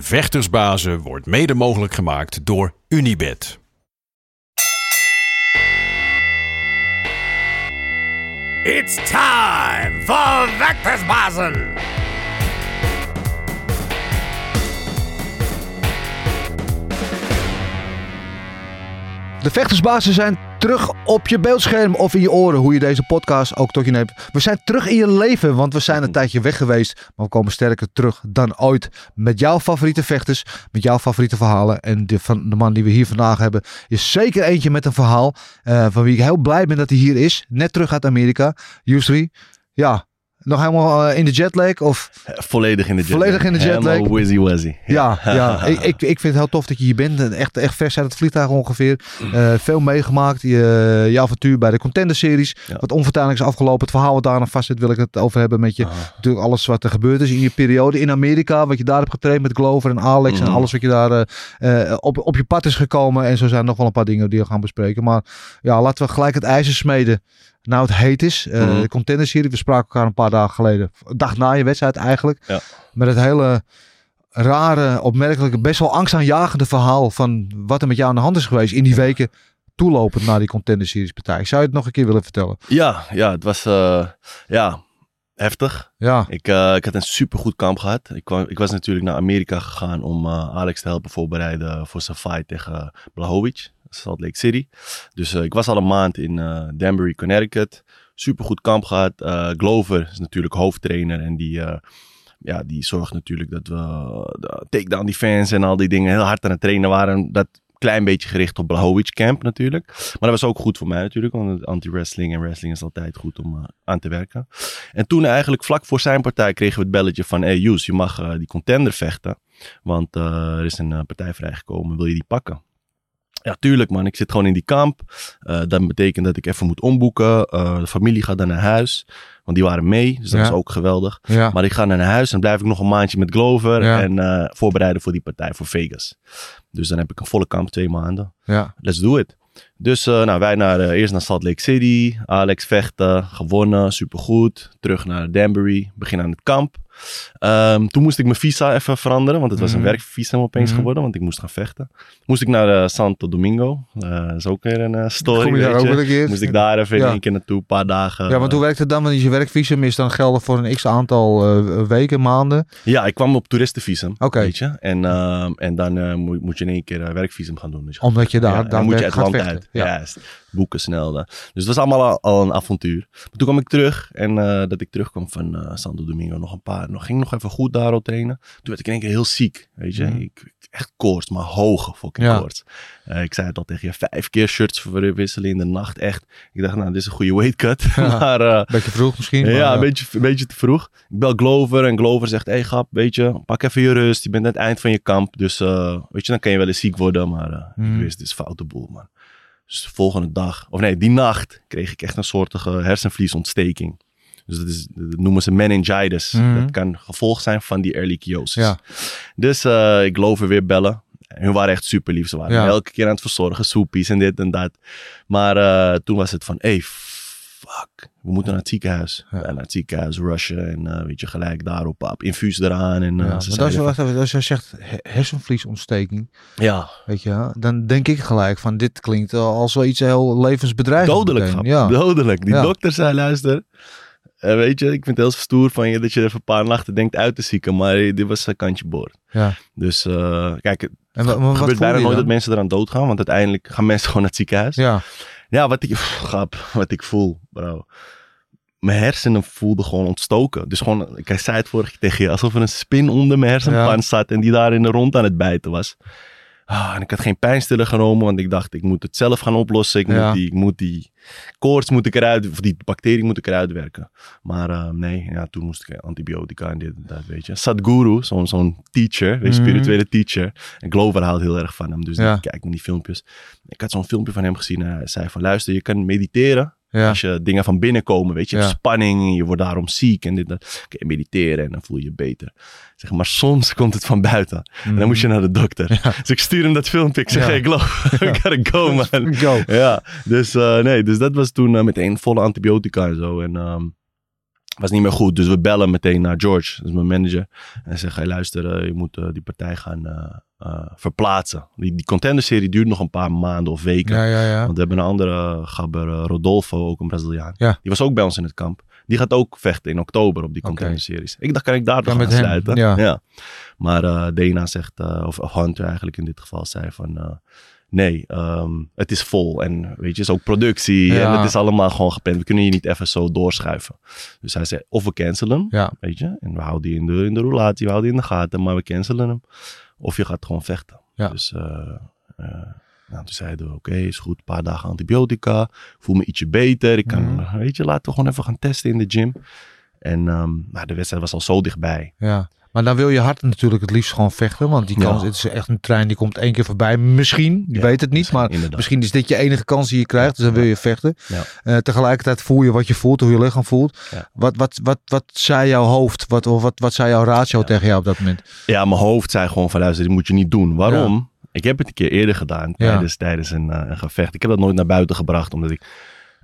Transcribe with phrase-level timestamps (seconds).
[0.00, 3.58] Vechtersbazen wordt mede mogelijk gemaakt door Unibed.
[8.62, 11.52] It's time for Vectorsbazen!
[19.42, 23.56] De vechtersbazen zijn terug op je beeldscherm of in je oren, hoe je deze podcast
[23.56, 24.12] ook tot je neemt.
[24.32, 26.94] We zijn terug in je leven, want we zijn een tijdje weg geweest.
[26.94, 28.88] Maar we komen sterker terug dan ooit.
[29.14, 31.80] Met jouw favoriete vechters, met jouw favoriete verhalen.
[31.80, 34.92] En de, van, de man die we hier vandaag hebben is zeker eentje met een
[34.92, 35.34] verhaal.
[35.62, 37.44] eh, van wie ik heel blij ben dat hij hier is.
[37.48, 38.56] Net terug uit Amerika.
[38.82, 39.28] Yusri,
[39.72, 40.06] ja,
[40.44, 41.80] nog helemaal eh, in de jetlag?
[41.80, 43.18] Of Volledig in de jetlag.
[43.18, 43.92] Volledig in de jetlag.
[43.92, 44.74] Helemaal wizzy wazzy.
[44.86, 45.64] Ja, ja.
[45.64, 47.32] ik, ik, ik vind het heel tof dat je hier bent.
[47.32, 49.00] Echt, echt vers uit het vliegtuig ongeveer.
[49.32, 50.42] Eh, veel meegemaakt.
[50.42, 52.56] Je, je avontuur bij de Contender Series.
[52.66, 52.76] Ja.
[52.80, 53.80] Wat onvertuinlijk is afgelopen.
[53.80, 55.86] Het verhaal wat daar nog vast zit, wil ik het over hebben met je.
[56.16, 58.66] Natuurlijk alles wat er gebeurd is in je periode in Amerika.
[58.66, 60.38] Wat je daar hebt getraind met Glover en Alex.
[60.38, 60.54] En Mhm.
[60.54, 61.26] alles wat je daar
[61.58, 63.24] eh, op, op je pad is gekomen.
[63.24, 65.04] En zo zijn er nog wel een paar dingen die we gaan bespreken.
[65.04, 65.22] Maar
[65.60, 67.22] ja, laten we gelijk het ijzer smeden.
[67.68, 68.46] Nou, het heet is.
[68.46, 68.80] Eh, Mhm.
[68.80, 69.50] De Contender Series.
[69.50, 70.92] We spraken elkaar een paar dagen geleden.
[71.04, 72.44] Een dag na je wedstrijd eigenlijk.
[72.46, 72.60] Ja.
[72.92, 73.62] Met het hele
[74.30, 78.46] rare, opmerkelijke, best wel angstaanjagende verhaal van wat er met jou aan de hand is
[78.46, 79.30] geweest in die weken
[79.74, 81.44] toelopend naar die Contender Series partij.
[81.44, 82.56] Zou je het nog een keer willen vertellen?
[82.68, 84.06] Ja, ja, het was eh,
[84.46, 84.82] ja,
[85.34, 85.92] heftig.
[85.96, 88.10] Ja, Ik, eh, ik had een supergoed kamp gehad.
[88.14, 92.16] Ik, kwam, ik was natuurlijk naar Amerika gegaan om Alex te helpen voorbereiden voor zijn
[92.16, 94.66] fight tegen Blahovic, Salt Lake City.
[95.14, 97.84] Dus eh, ik was al een maand in eh, Danbury, Connecticut.
[98.14, 99.20] Supergoed kamp gehad.
[99.20, 101.60] Eh, Glover is natuurlijk hoofdtrainer en die,
[102.38, 106.50] ja, die zorgt natuurlijk dat we takedown defense en al die dingen heel hard aan
[106.50, 107.32] het trainen waren.
[107.32, 109.86] Dat klein beetje gericht op Blahovic camp natuurlijk.
[109.86, 113.38] Maar dat was ook goed voor mij natuurlijk, want anti-wrestling en wrestling is altijd goed
[113.38, 114.48] om aan te werken.
[114.92, 117.42] En toen eigenlijk vlak voor zijn partij kregen we het belletje van...
[117.42, 119.38] Hey Joes, je mag die contender vechten.
[119.82, 121.96] Want er is een partij vrijgekomen.
[121.96, 122.62] Wil je die pakken?
[123.46, 124.06] Ja, tuurlijk man.
[124.06, 125.00] Ik zit gewoon in die kamp.
[125.38, 127.44] Eh, dat betekent dat ik even moet omboeken.
[127.44, 129.06] Eh, de familie gaat dan naar huis.
[129.44, 130.18] Want die waren mee.
[130.20, 130.46] Dus dat Ja.
[130.48, 131.18] was ook geweldig.
[131.22, 131.50] ja.
[131.50, 133.82] Maar ik ga naar huis en dan blijf ik nog een maandje met Glover.
[133.82, 134.00] Ja.
[134.02, 136.14] En eh, voorbereiden voor die partij voor Vegas.
[136.70, 138.74] Dus dan heb ik een volle kamp, twee maanden ja.
[138.80, 139.36] let's do it.
[139.76, 142.16] Dus nou, wij naar, eerst naar Salt Lake City.
[142.24, 144.70] Alex vechten, gewonnen, supergoed.
[144.80, 146.76] Terug naar Danbury, begin aan het kamp.
[147.38, 149.86] Ehm, toen moest ik mijn visa even veranderen, want het was een Mhm.
[149.88, 150.78] werkvisa opeens Mhm.
[150.78, 151.90] geworden, want ik moest gaan vechten.
[152.26, 155.62] Moest ik naar eh, Santo Domingo, dat is ook weer een eh, story, Kom je
[155.62, 156.28] daar ook weer een keer?
[156.28, 157.04] Moest ik daar even Ja.
[157.04, 158.28] in één keer naartoe, een paar dagen.
[158.28, 159.02] ja, want hoe werkt het dan?
[159.02, 162.68] Want je werkvisum is dan geldig voor een x aantal weken, maanden.
[162.84, 164.38] Ja, ik kwam op toeristenvisum, Oké.
[164.40, 164.76] weet je.
[164.80, 167.86] En, ehm, en dan moet, moet je in één keer werkvisum gaan doen.
[167.86, 169.50] Dus Omdat je daar Ja, dan moet je het land vechten.
[169.50, 169.68] uit.
[169.72, 170.02] Ja.
[170.54, 171.12] Boeken snel.
[171.12, 173.06] Dus het was allemaal al, al een avontuur.
[173.10, 174.10] Maar toen kwam ik terug.
[174.12, 176.38] En eh, dat ik terugkwam van eh Santo Domingo.
[176.38, 176.90] Nog een paar.
[176.90, 178.36] Nog, ging nog even goed daar op trainen.
[178.40, 179.68] Toen werd ik in één keer heel ziek.
[179.74, 180.04] Weet je.
[180.04, 180.16] Mhm.
[180.20, 181.30] Ik, echt koorts.
[181.30, 182.38] Maar hoge fucking Ja.
[182.38, 182.64] koorts.
[183.04, 184.06] Eh, ik zei het al tegen je.
[184.08, 185.98] Vijf keer shirts verwisselen in de nacht.
[185.98, 186.24] Echt.
[186.52, 187.82] Ik dacht nou dit is een goede weight cut.
[187.96, 188.08] Ja.
[188.18, 189.46] maar Beetje vroeg misschien.
[189.46, 190.90] ja, een beetje, een beetje te vroeg.
[191.08, 194.22] Ik bel Glover en Glover zegt: Hey grap, weet je, pak even je rust.
[194.24, 195.36] Je bent aan het eind van je kamp.
[195.36, 197.28] Dus weet je, dan kan je wel eens ziek worden.
[197.28, 197.94] Maar Mhm.
[197.94, 199.08] ik wist, dit is foute boel, man.
[199.66, 204.00] Dus de volgende dag, of nee, die nacht, kreeg ik echt een soortige hersenvliesontsteking.
[204.46, 206.32] Dus dat, is, dat noemen ze meningitis.
[206.32, 206.60] Mhm.
[206.60, 208.62] Dat kan gevolg zijn van die ehrlichiosis.
[208.62, 208.78] Ja.
[209.36, 211.02] Dus eh, ik Glover weer bellen.
[211.28, 212.28] Hun waren echt super lief.
[212.28, 212.66] Ze waren Ja.
[212.66, 214.78] elke keer aan het verzorgen, soepies en dit en dat.
[215.26, 216.82] Maar eh, toen was het van, hey,
[217.68, 219.26] fuck, we moeten naar het ziekenhuis.
[219.30, 219.40] Ja.
[219.40, 223.02] Naar het ziekenhuis rushen en eh, weet je, gelijk daarop op infuus eraan.
[223.02, 226.30] En, Ja, eh, ze als, je, zeiden van- wacht even, als je zegt he- hersenvliesontsteking,
[226.56, 231.14] ja, weet je, dan denk ik gelijk van dit klinkt als wel iets heel levensbedreigends.
[231.24, 231.50] dodelijk.
[231.50, 231.64] grap.
[231.64, 231.86] Ja.
[231.86, 232.44] Dodelijk.
[232.44, 233.62] Die dokter zei, luister,
[234.38, 236.64] eh, weet je, ik vind het heel stoer van je dat je even een paar
[236.64, 237.76] nachten denkt uit te zieken.
[237.76, 239.16] Maar dit was een kantje boord.
[239.30, 239.54] Ja.
[239.74, 240.02] Dus
[240.60, 243.06] kijk, het En gebeurt bijna nooit dat mensen eraan doodgaan.
[243.06, 244.76] Want uiteindelijk gaan mensen gewoon naar het ziekenhuis.
[244.76, 245.02] Ja,
[245.48, 247.84] Ja, wat ik, grap, wat ik voel, bro.
[248.78, 250.68] Mijn hersenen voelden gewoon ontstoken.
[250.68, 253.50] Dus gewoon, ik zei het vorige keer tegen je, alsof er een spin onder mijn
[253.50, 254.00] hersenpan Ja.
[254.00, 255.96] zat en die daar in de rond aan het bijten was.
[256.64, 259.54] Ah, en ik had geen pijnstiller genomen, want ik dacht, ik moet het zelf gaan
[259.54, 260.00] oplossen.
[260.00, 260.26] Ik, Ja.
[260.26, 261.12] moet, die, ik moet die
[261.58, 264.10] koorts moet ik eruit, of die bacterie moet ik eruit werken.
[264.42, 267.54] Maar eh, nee, ja, toen moest ik antibiotica en dit en dat, weet je.
[267.54, 269.52] Sadhguru, zo'n zo'n teacher, je, Mhm.
[269.52, 270.52] spirituele teacher.
[270.78, 272.34] En Glover houdt heel erg van hem, dus Ja.
[272.34, 273.24] ik kijk naar die filmpjes.
[273.66, 276.74] Ik had zo'n filmpje van hem gezien en hij zei van, luister, je kan mediteren.
[277.00, 277.08] Ja.
[277.08, 278.68] Als je dingen van binnen komen, weet je, Ja.
[278.68, 280.86] spanning je wordt daarom ziek en dit, dat.
[280.88, 282.46] Je mediteren en dan voel je je beter.
[282.56, 284.70] Ik Zeg, maar soms komt het van buiten.
[284.84, 285.86] En dan moet je naar de dokter.
[286.20, 287.20] Dus ik stuur hem dat filmpje.
[287.20, 289.34] Ik zeg, hey, ik geloof, I gotta go, man.
[289.34, 289.62] Go.
[289.66, 293.40] Ja, dus eh, nee, dus dat was toen eh, meteen volle antibiotica en zo.
[293.40, 293.82] En ehm,
[294.78, 295.36] was niet meer goed.
[295.36, 297.46] Dus we bellen meteen naar George, dat is mijn manager.
[297.84, 300.02] En zeggen, hey, luister, eh, je moet die partij gaan
[300.64, 301.68] eh, verplaatsen.
[301.76, 304.16] Die, die contender-serie duurt nog een paar maanden of weken.
[304.16, 304.60] Ja, ja, ja.
[304.60, 307.54] Want we hebben een andere gabber, eh, Rodolfo, ook een Braziliaan.
[307.56, 308.82] Die was ook bij ons in het kamp.
[309.06, 311.36] Die gaat ook vechten in oktober op die contender-series.
[311.38, 312.76] Ik dacht, kan ik daar Ja, aan sluiten?
[312.76, 313.20] ja.
[313.76, 317.40] Maar eh Dana zegt, of, Hunter eigenlijk in dit geval, zei van...
[317.88, 319.62] nee, ehm, het is vol.
[319.62, 321.20] En weet je, het is ook productie.
[321.20, 322.38] En het is allemaal gewoon gepland.
[322.38, 323.96] We kunnen je niet even zo doorschuiven.
[324.40, 325.66] Dus hij zei, of we cancelen hem.
[326.00, 328.26] Weet je, en we houden die in de, in de roulatie, we houden die in
[328.28, 329.40] de gaten, maar we cancelen hem.
[330.04, 331.00] Of je gaat gewoon vechten.
[331.14, 331.28] Ja.
[331.28, 331.62] Dus eh,
[332.36, 332.46] eh,
[333.08, 335.62] nou, toen zeiden we, oké, is goed, een paar dagen antibiotica.
[335.70, 336.98] Ik voel me ietsje beter.
[336.98, 337.58] Ik kan, Mhm.
[337.58, 339.32] weet je, laten we gewoon even gaan testen in de gym.
[339.98, 342.14] En ehm, nou, de wedstrijd was al zo dichtbij.
[342.18, 342.48] Ja.
[342.74, 344.68] Maar dan wil je hart natuurlijk het liefst gewoon vechten.
[344.68, 345.04] Want die Ja.
[345.04, 346.96] kans, het is echt een trein die komt één keer voorbij.
[346.96, 348.32] Misschien, je Ja, weet het niet.
[348.32, 348.76] Maar inderdaad.
[348.76, 350.36] misschien is dit je enige kans die je krijgt.
[350.36, 351.14] Dus dan wil je vechten.
[351.62, 353.98] Eh, tegelijkertijd voel je wat je voelt, hoe je lichaam voelt.
[354.32, 356.24] Wat, wat, wat, wat zei jouw hoofd?
[356.28, 358.42] Wat, of wat, wat zei jouw ratio tegen jou op dat moment?
[358.66, 360.74] Ja, mijn hoofd zei gewoon van, luister, dit moet je niet doen.
[360.76, 361.30] Waarom?
[361.52, 364.34] Ik heb het een keer eerder gedaan tijdens, tijdens een, eh, een gevecht.
[364.34, 365.82] Ik heb dat nooit naar buiten gebracht, omdat ik...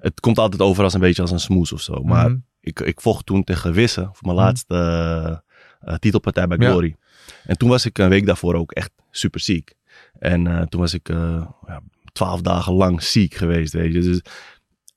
[0.01, 2.03] Het komt altijd over als een beetje als een smoes of zo.
[2.05, 2.37] Maar Mhm.
[2.61, 4.45] ik, ik vocht toen tegen Wisse voor mijn Mhm.
[4.47, 5.37] laatste eh,
[5.81, 6.71] eh, titelpartij bij Ja.
[6.71, 6.97] Glory.
[7.45, 9.75] En toen was ik een week daarvoor ook echt super ziek.
[10.19, 11.81] En eh, toen was ik eh, ja,
[12.13, 14.01] twaalf dagen lang ziek geweest, weet je.
[14.01, 14.21] Dus,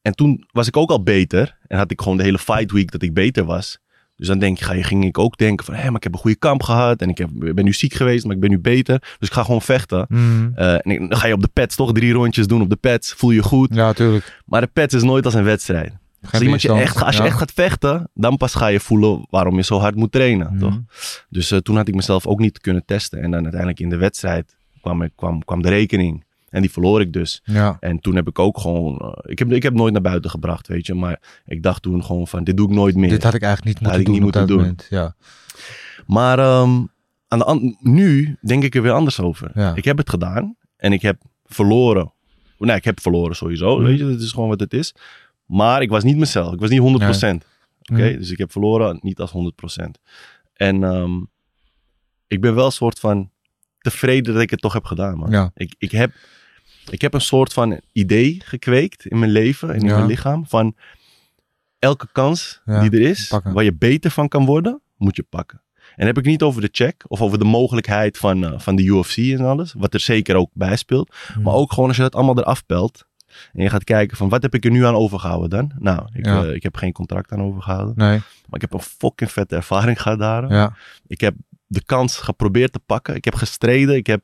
[0.02, 1.58] en toen was ik ook al beter.
[1.68, 3.82] En had ik gewoon de hele fight week dat ik beter was.
[4.16, 5.74] Dus dan denk je, ga je, ging ik ook denken van...
[5.74, 7.02] hé, maar ik heb een goede kamp gehad.
[7.02, 9.00] En ik, heb, ben nu ziek geweest, maar ik ben nu beter.
[9.20, 10.08] Dus ik ga gewoon vechten.
[10.56, 13.14] Eh, en dan ga je op de pads toch drie rondjes doen op de pads.
[13.14, 13.76] Voel je goed.
[13.76, 14.42] Ja, tuurlijk.
[14.46, 15.94] Maar de pads is nooit als een wedstrijd.
[16.32, 17.28] Als, iemand je echt, als je Ja.
[17.28, 20.48] echt gaat vechten, dan pas ga je voelen waarom je zo hard moet trainen.
[20.52, 20.60] Mhm.
[20.60, 20.80] Toch?
[21.30, 23.22] Dus eh, toen had ik mezelf ook niet kunnen testen.
[23.22, 26.24] En dan uiteindelijk in de wedstrijd kwam, ik, kwam, kwam de rekening.
[26.50, 27.42] En die verloor ik dus.
[27.44, 27.78] Ja.
[27.80, 28.98] En toen heb ik ook gewoon...
[28.98, 30.94] eh, ik, heb, ik heb nooit naar buiten gebracht, weet je.
[30.94, 33.10] Maar ik dacht toen gewoon van, dit doe ik nooit meer.
[33.10, 34.58] Dit had ik eigenlijk niet Had moeten ik doen niet moeten doen.
[34.58, 34.88] moment.
[34.90, 35.16] Ja.
[36.08, 36.82] Maar ehm,
[37.28, 39.52] aan de an- nu denk ik er weer anders over.
[39.54, 39.76] Ja.
[39.76, 42.12] Ik heb het gedaan en ik heb verloren.
[42.58, 43.76] Nee, ik heb verloren sowieso.
[43.78, 43.86] Mhm.
[43.86, 44.96] Weet je, dat is gewoon wat het is.
[45.56, 46.54] Maar ik was niet mezelf.
[46.54, 47.46] Ik was niet 100%.
[47.92, 48.18] Oké, Mhm.
[48.18, 50.00] dus ik heb verloren niet als 100%.
[50.54, 51.20] En ehm,
[52.28, 53.32] ik ben wel een soort van
[53.80, 55.32] tevreden dat ik het toch heb gedaan, man.
[55.32, 55.52] Ja.
[55.56, 56.12] Ik, ik, heb,
[56.90, 59.96] ik heb een soort van idee gekweekt in mijn leven en in Ja.
[59.96, 60.76] mijn lichaam van
[61.80, 63.54] elke kans Ja, die er is, pakken.
[63.54, 65.62] waar je beter van kan worden, moet je pakken.
[65.96, 68.84] En heb ik niet over de check of over de mogelijkheid van, eh, van de
[68.84, 71.16] UFC en alles, wat er zeker ook bij speelt.
[71.44, 73.06] Maar ook gewoon als je dat allemaal eraf pelt
[73.54, 75.72] en je gaat kijken van wat heb ik er nu aan overgehouden dan?
[75.80, 76.44] Nou, ik, Ja.
[76.44, 80.02] eh, ik heb geen contract aan overgehouden, Nee, maar ik heb een fucking vette ervaring
[80.02, 80.52] gehad daar.
[80.52, 80.76] ja.
[81.08, 81.36] Ik heb
[81.68, 83.16] de kans geprobeerd te pakken.
[83.16, 83.96] Ik heb gestreden.
[83.96, 84.24] Ik heb...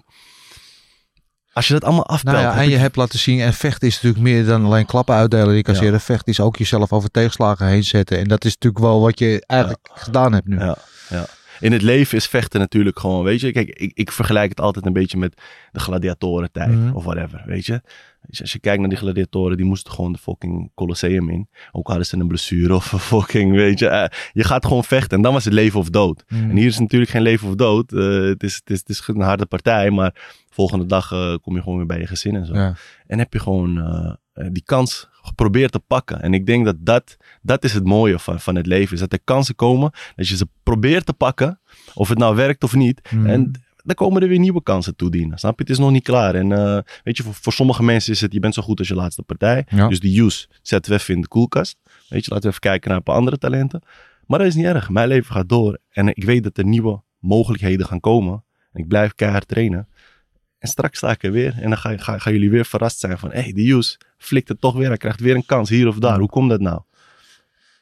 [1.54, 2.36] Als je dat allemaal afpelt...
[2.36, 4.86] Nou ja, en je ik- hebt laten zien, en vechten is natuurlijk meer dan alleen
[4.86, 5.54] klappen uitdelen.
[5.54, 6.00] Die kasseren.
[6.02, 8.18] Vechten is ook jezelf over tegenslagen heen zetten.
[8.18, 10.60] En dat is natuurlijk wel wat je eigenlijk gedaan hebt nu.
[10.60, 10.78] Ja,
[11.10, 11.26] ja.
[11.60, 13.52] In het leven is vechten natuurlijk gewoon, weet je.
[13.52, 15.42] Kijk, ik, ik vergelijk het altijd een beetje met
[15.72, 16.96] de gladiatorentijd Mhm.
[16.96, 17.82] of whatever, weet je.
[18.32, 21.48] Je, Als je kijkt naar die gladiatoren, die moesten gewoon de fucking Colosseum in.
[21.72, 23.88] Ook hadden ze een blessure of een fucking, weet je.
[23.88, 26.24] eh, je gaat gewoon vechten en dan was het leven of dood.
[26.28, 26.50] Mhm.
[26.50, 27.94] En hier is natuurlijk geen leven of dood.
[27.94, 31.56] Eh, het, is, het, is, het is een harde partij, maar volgende dag eh, kom
[31.56, 32.54] je gewoon weer bij je gezin en zo.
[32.54, 32.76] Ja.
[33.08, 34.18] En heb je gewoon
[34.52, 36.22] die kans geprobeerd te pakken.
[36.22, 38.94] En ik denk dat dat, dat is het mooie van, van het leven.
[38.94, 41.60] Is dat er kansen komen, dat je ze probeert te pakken.
[41.94, 43.12] Of het nou werkt of niet.
[43.12, 43.26] Mhm.
[43.26, 43.52] En
[43.90, 45.38] dan komen er weer nieuwe kansen toedienen.
[45.38, 45.64] Snap je?
[45.64, 46.36] Het is nog niet klaar.
[46.36, 48.88] En eh, weet je, voor, voor sommige mensen is het, je bent zo goed als
[48.88, 49.66] je laatste partij.
[49.70, 49.88] Ja.
[49.88, 51.78] Dus die use zetten we even in de koelkast.
[51.84, 53.82] Weet je, laten we even kijken naar een paar andere talenten.
[54.26, 54.90] Maar dat is niet erg.
[54.90, 55.78] Mijn leven gaat door.
[55.90, 58.44] En ik weet dat er nieuwe mogelijkheden gaan komen.
[58.72, 59.88] En ik blijf keihard trainen.
[60.60, 61.54] En straks sta ik er weer.
[61.58, 63.32] En dan ga, ga, gaan jullie weer verrast zijn van...
[63.32, 64.88] Hé, hey, die Use flikt het toch weer.
[64.88, 66.20] Hij krijgt weer een kans hier of daar.
[66.20, 66.82] Hoe komt dat nou?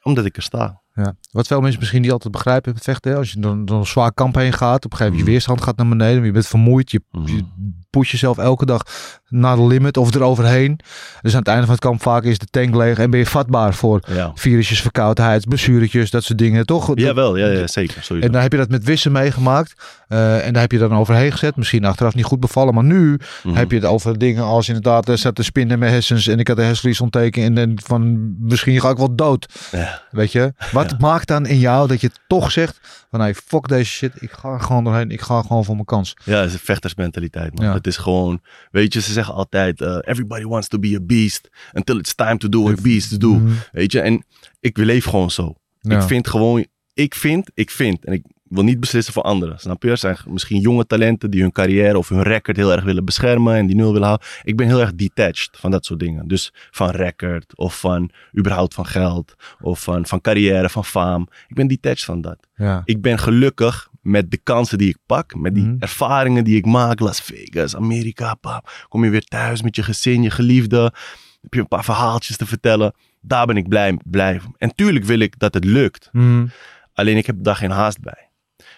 [0.02, 0.82] Omdat ik er sta.
[1.04, 1.16] Ja.
[1.32, 3.12] Wat veel mensen misschien niet altijd begrijpen met vechten.
[3.12, 3.18] hè.
[3.18, 4.86] Als je door, door een zwaar kamp heen gaat.
[4.86, 5.32] Op een gegeven moment je Mhm.
[5.32, 6.26] weerstand gaat naar beneden.
[6.26, 6.92] Je bent vermoeid.
[6.92, 7.36] Je, Mhm.
[7.36, 7.44] je
[7.90, 8.82] pusht jezelf elke dag.
[9.30, 10.80] naar de limit of eroverheen.
[11.22, 13.26] Dus aan het einde van het kamp vaak is de tank leeg en ben je
[13.26, 14.32] vatbaar voor Ja.
[14.36, 16.66] virusjes, verkoudheid, blessuretjes, dat soort dingen.
[16.66, 16.92] Toch?
[16.94, 18.04] Jawel, ja, ja, zeker.
[18.04, 18.28] Sowieso.
[18.28, 19.74] En dan heb je dat met wissen meegemaakt.
[20.08, 21.56] eh, en daar heb je dan overheen gezet.
[21.56, 22.74] Misschien achteraf niet goed bevallen.
[22.74, 23.56] Maar nu Mhm.
[23.56, 25.08] heb je het over dingen als inderdaad...
[25.10, 27.46] Er zat te spinnen in mijn hersens en ik had een hersenvliesontsteking.
[27.46, 29.54] En, en van misschien ga ik wel dood.
[29.72, 30.02] Ja.
[30.12, 30.54] Weet je?
[30.72, 33.06] Wat maakt dan in jou dat je toch zegt...
[33.10, 34.22] Van hey, fuck deze shit.
[34.22, 35.12] Ik ga er gewoon doorheen.
[35.12, 36.18] Ik ga gewoon voor mijn kans.
[36.24, 37.66] Ja, het is een vechtersmentaliteit, man.
[37.66, 37.74] Ja.
[37.74, 38.42] Het is gewoon,
[38.72, 42.38] weet je, ze zeggen altijd, eh, everybody wants to be a beast until it's time
[42.38, 43.34] to do what beasts do.
[43.34, 43.54] Mhm.
[43.72, 44.26] Weet je, en
[44.60, 45.56] ik leef gewoon zo.
[45.80, 45.96] Ja.
[45.96, 48.06] Ik vind gewoon, ik vind, ik vind.
[48.06, 49.60] En ik wil niet beslissen voor anderen.
[49.60, 49.90] Snap je?
[49.90, 53.56] Er zijn misschien jonge talenten die hun carrière of hun record heel erg willen beschermen
[53.56, 54.28] en die nul willen houden.
[54.44, 56.28] Ik ben heel erg detached van dat soort dingen.
[56.28, 61.28] Dus van record of van überhaupt van geld of van, van carrière, van faam.
[61.48, 62.82] Ik ben detached van dat Ja.
[62.86, 65.76] ik ben gelukkig met de kansen die ik pak, met die Mhm.
[65.80, 67.00] ervaringen die ik maak.
[67.00, 68.86] Las Vegas, Amerika, pap.
[68.90, 70.94] Kom je weer thuis met je gezin, je geliefde.
[71.42, 72.94] Heb je een paar verhaaltjes te vertellen.
[73.22, 74.56] Daar ben ik blij, blij van.
[74.58, 76.10] En tuurlijk wil ik dat het lukt.
[76.12, 76.46] Mhm.
[76.94, 78.27] Alleen ik heb daar geen haast bij.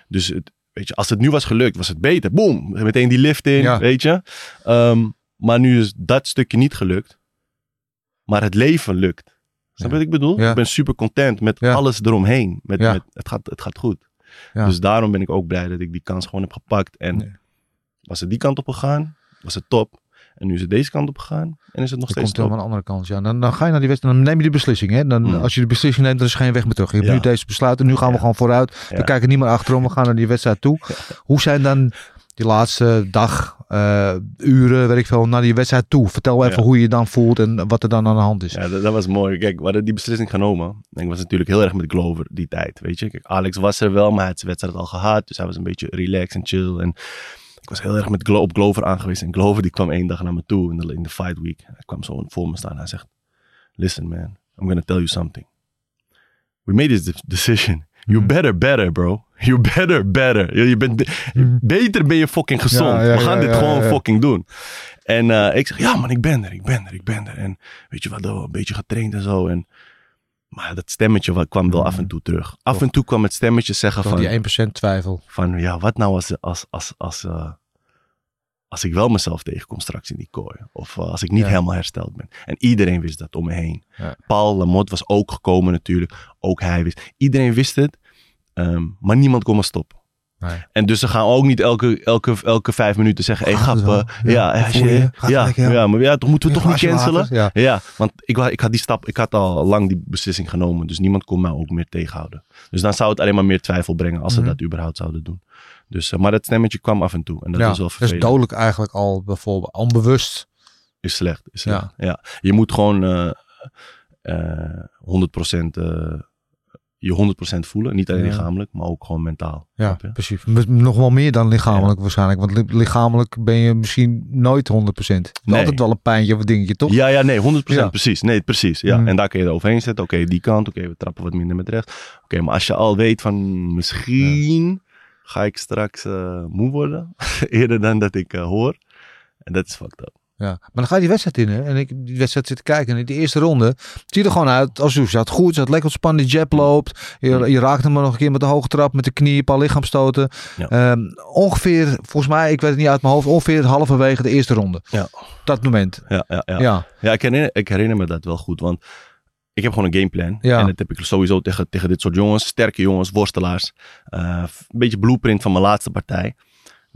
[0.09, 2.31] Dus het, weet je, als het nu was gelukt, was het beter.
[2.31, 3.79] Boom, meteen die lift in, Ja.
[3.79, 4.21] weet je.
[4.63, 7.19] Ehm, maar nu is dat stukje niet gelukt.
[8.23, 9.37] Maar het leven lukt.
[9.73, 10.39] Snap je wat ik bedoel?
[10.39, 10.49] Ja.
[10.49, 12.59] Ik ben super content met alles eromheen.
[12.63, 14.07] Met, met, het, gaat, het gaat goed.
[14.53, 16.97] Dus daarom ben ik ook blij dat ik die kans gewoon heb gepakt.
[16.97, 17.31] En Nee.
[18.01, 20.01] was het die kant op gegaan, was het top.
[20.39, 22.58] En nu is het deze kant op gegaan en is het nog steeds komt helemaal
[22.58, 23.08] aan de andere kant.
[23.08, 23.22] Ja.
[23.22, 24.15] Dan, dan ga je naar die wedstrijd.
[24.15, 24.91] Dan neem je die beslissing.
[24.91, 25.08] Hè?
[25.08, 25.34] Dan, Mm.
[25.36, 26.91] Als je de beslissing neemt, dan is er geen weg meer terug.
[26.91, 27.13] Je hebt Ja.
[27.15, 28.88] nu deze besluit en nu gaan we gewoon vooruit.
[28.89, 28.98] Ja.
[28.98, 29.84] We kijken niet meer achterom.
[29.84, 30.79] We gaan naar die wedstrijd toe.
[31.17, 31.91] Hoe zijn dan
[32.34, 36.08] die laatste dag, eh, uren, weet ik veel, naar die wedstrijd toe?
[36.08, 36.63] Vertel even Ja.
[36.63, 38.51] hoe je je dan voelt en wat er dan aan de hand is.
[38.53, 39.38] Ja, dat, dat was mooi.
[39.38, 40.75] Kijk, we hadden die beslissing genomen.
[40.93, 43.10] En ik was natuurlijk heel erg met Glover die tijd, weet je.
[43.10, 45.27] Kijk, Alex was er wel, maar hij had zijn wedstrijd al gehad.
[45.27, 46.77] Dus hij was een beetje relaxed en chill.
[46.79, 46.93] En
[47.69, 49.27] ik was heel erg met Glo op Glover aangewezen.
[49.27, 51.61] En Glover die kwam één dag naar me toe in de, in de fight week.
[51.65, 52.77] Hij kwam zo voor me staan.
[52.77, 53.07] Hij zegt,
[53.73, 55.45] listen man, I'm gonna tell you something.
[56.63, 57.85] We made this de- decision.
[58.03, 59.23] You better, better, bro.
[59.38, 60.57] You better, better.
[60.57, 63.01] Je, je bent be- beter ben je fucking gezond.
[63.01, 64.45] Ja, ja, We gaan ja, dit gewoon fucking doen.
[65.03, 67.38] En eh, ik zeg, ja man, ik ben er, ik ben er, ik ben er.
[67.38, 67.57] En
[67.89, 69.47] weet je wat, wel een beetje getraind en zo.
[69.47, 69.67] En,
[70.50, 72.56] maar dat stemmetje kwam wel af en toe terug.
[72.63, 75.22] Af en toe kwam het stemmetje zeggen Toch van, die 1% twijfel.
[75.27, 77.51] van, ja, wat nou als, als, als, als, eh,
[78.68, 80.58] als ik wel mezelf tegenkom straks in die kooi.
[80.72, 81.48] Of eh, als ik niet Ja.
[81.50, 82.27] helemaal hersteld ben.
[82.46, 83.84] En iedereen wist dat om me heen.
[83.98, 84.15] Ja.
[84.27, 86.34] Paul Lamotte was ook gekomen natuurlijk.
[86.39, 87.12] Ook hij wist.
[87.18, 87.98] Iedereen wist het.
[88.53, 89.99] ehm, maar niemand kon me stoppen.
[90.39, 90.65] Nee.
[90.72, 93.77] En dus ze gaan ook niet elke, elke, elke vijf minuten zeggen: Hé, hey, grap.
[94.08, 95.10] eh, Ja, ja, je je?
[95.27, 95.88] ja, lekker, ja?
[95.88, 97.27] maar ja, toch moeten we toch niet cancelen?
[97.29, 100.88] water, Ja, want ik, ik had die stap, ik had al lang die beslissing genomen.
[100.88, 102.43] Dus niemand kon mij ook meer tegenhouden.
[102.69, 104.50] Dus dan zou het alleen maar meer twijfel brengen als ze Mhm.
[104.50, 105.41] dat überhaupt zouden doen.
[105.88, 107.46] Dus, eh, maar dat stemmetje kwam af en toe.
[107.46, 108.22] En dat was wel dat is vervelend.
[108.22, 109.74] dodelijk eigenlijk al bijvoorbeeld.
[109.74, 110.48] Onbewust.
[111.00, 111.41] Is slecht.
[111.51, 111.86] Is slecht.
[111.98, 112.19] Ja.
[112.41, 113.31] Je moet gewoon eh
[114.22, 116.13] eh 100% eh,
[117.01, 117.96] je 100% voelen.
[117.96, 119.68] Niet alleen lichamelijk, maar ook gewoon mentaal.
[119.74, 120.44] Ja, precies.
[120.68, 122.39] Nog wel meer dan lichamelijk waarschijnlijk.
[122.39, 125.32] Want li- lichamelijk ben je misschien nooit 100%.
[125.44, 125.60] Nee.
[125.60, 126.91] Altijd wel een pijntje of een dingetje, toch?
[126.91, 127.63] Ja, ja, nee, 100%.
[127.65, 127.89] Ja.
[127.89, 128.22] Precies.
[128.22, 128.82] Nee, precies.
[128.82, 128.98] Ja.
[128.98, 129.08] Mm.
[129.08, 130.03] En daar kun je er overheen zetten.
[130.03, 130.68] Oké, die kant.
[130.68, 132.20] Oké, we trappen wat minder met rechts.
[132.24, 134.82] Oké, maar als je al weet van misschien
[135.24, 137.15] ga ik straks eh, moe worden.
[137.50, 138.77] eerder dan dat ik eh, hoor.
[139.39, 140.15] En dat is fucked up.
[140.39, 141.63] Ja, maar dan ga je die wedstrijd in hè?
[141.63, 142.93] en ik die wedstrijd zitten kijken.
[142.93, 145.67] En in die eerste ronde het ziet er gewoon uit als je zat goed, zat
[145.69, 147.17] lekker ontspannen, die jab loopt.
[147.19, 149.38] Je, je raakt hem maar nog een keer met de hoge trap, met de knie,
[149.38, 150.29] een paar lichaamstoten.
[150.58, 150.69] Ja.
[150.69, 151.00] Ehm,
[151.34, 154.81] ongeveer, volgens mij, ik weet het niet uit mijn hoofd, ongeveer halverwege de eerste ronde.
[154.89, 155.08] Ja.
[155.43, 156.01] Dat moment.
[156.08, 156.60] Ja, ja, ja.
[156.60, 158.60] Ja, Ja, ik herinner, ik herinner me dat wel goed.
[158.60, 158.86] Want
[159.53, 160.38] ik heb gewoon een gameplan.
[160.41, 160.60] Ja.
[160.60, 162.46] En dat heb ik sowieso tegen, tegen dit soort jongens.
[162.46, 163.72] Sterke jongens, worstelaars.
[164.05, 166.36] Eh, een beetje blueprint van mijn laatste partij.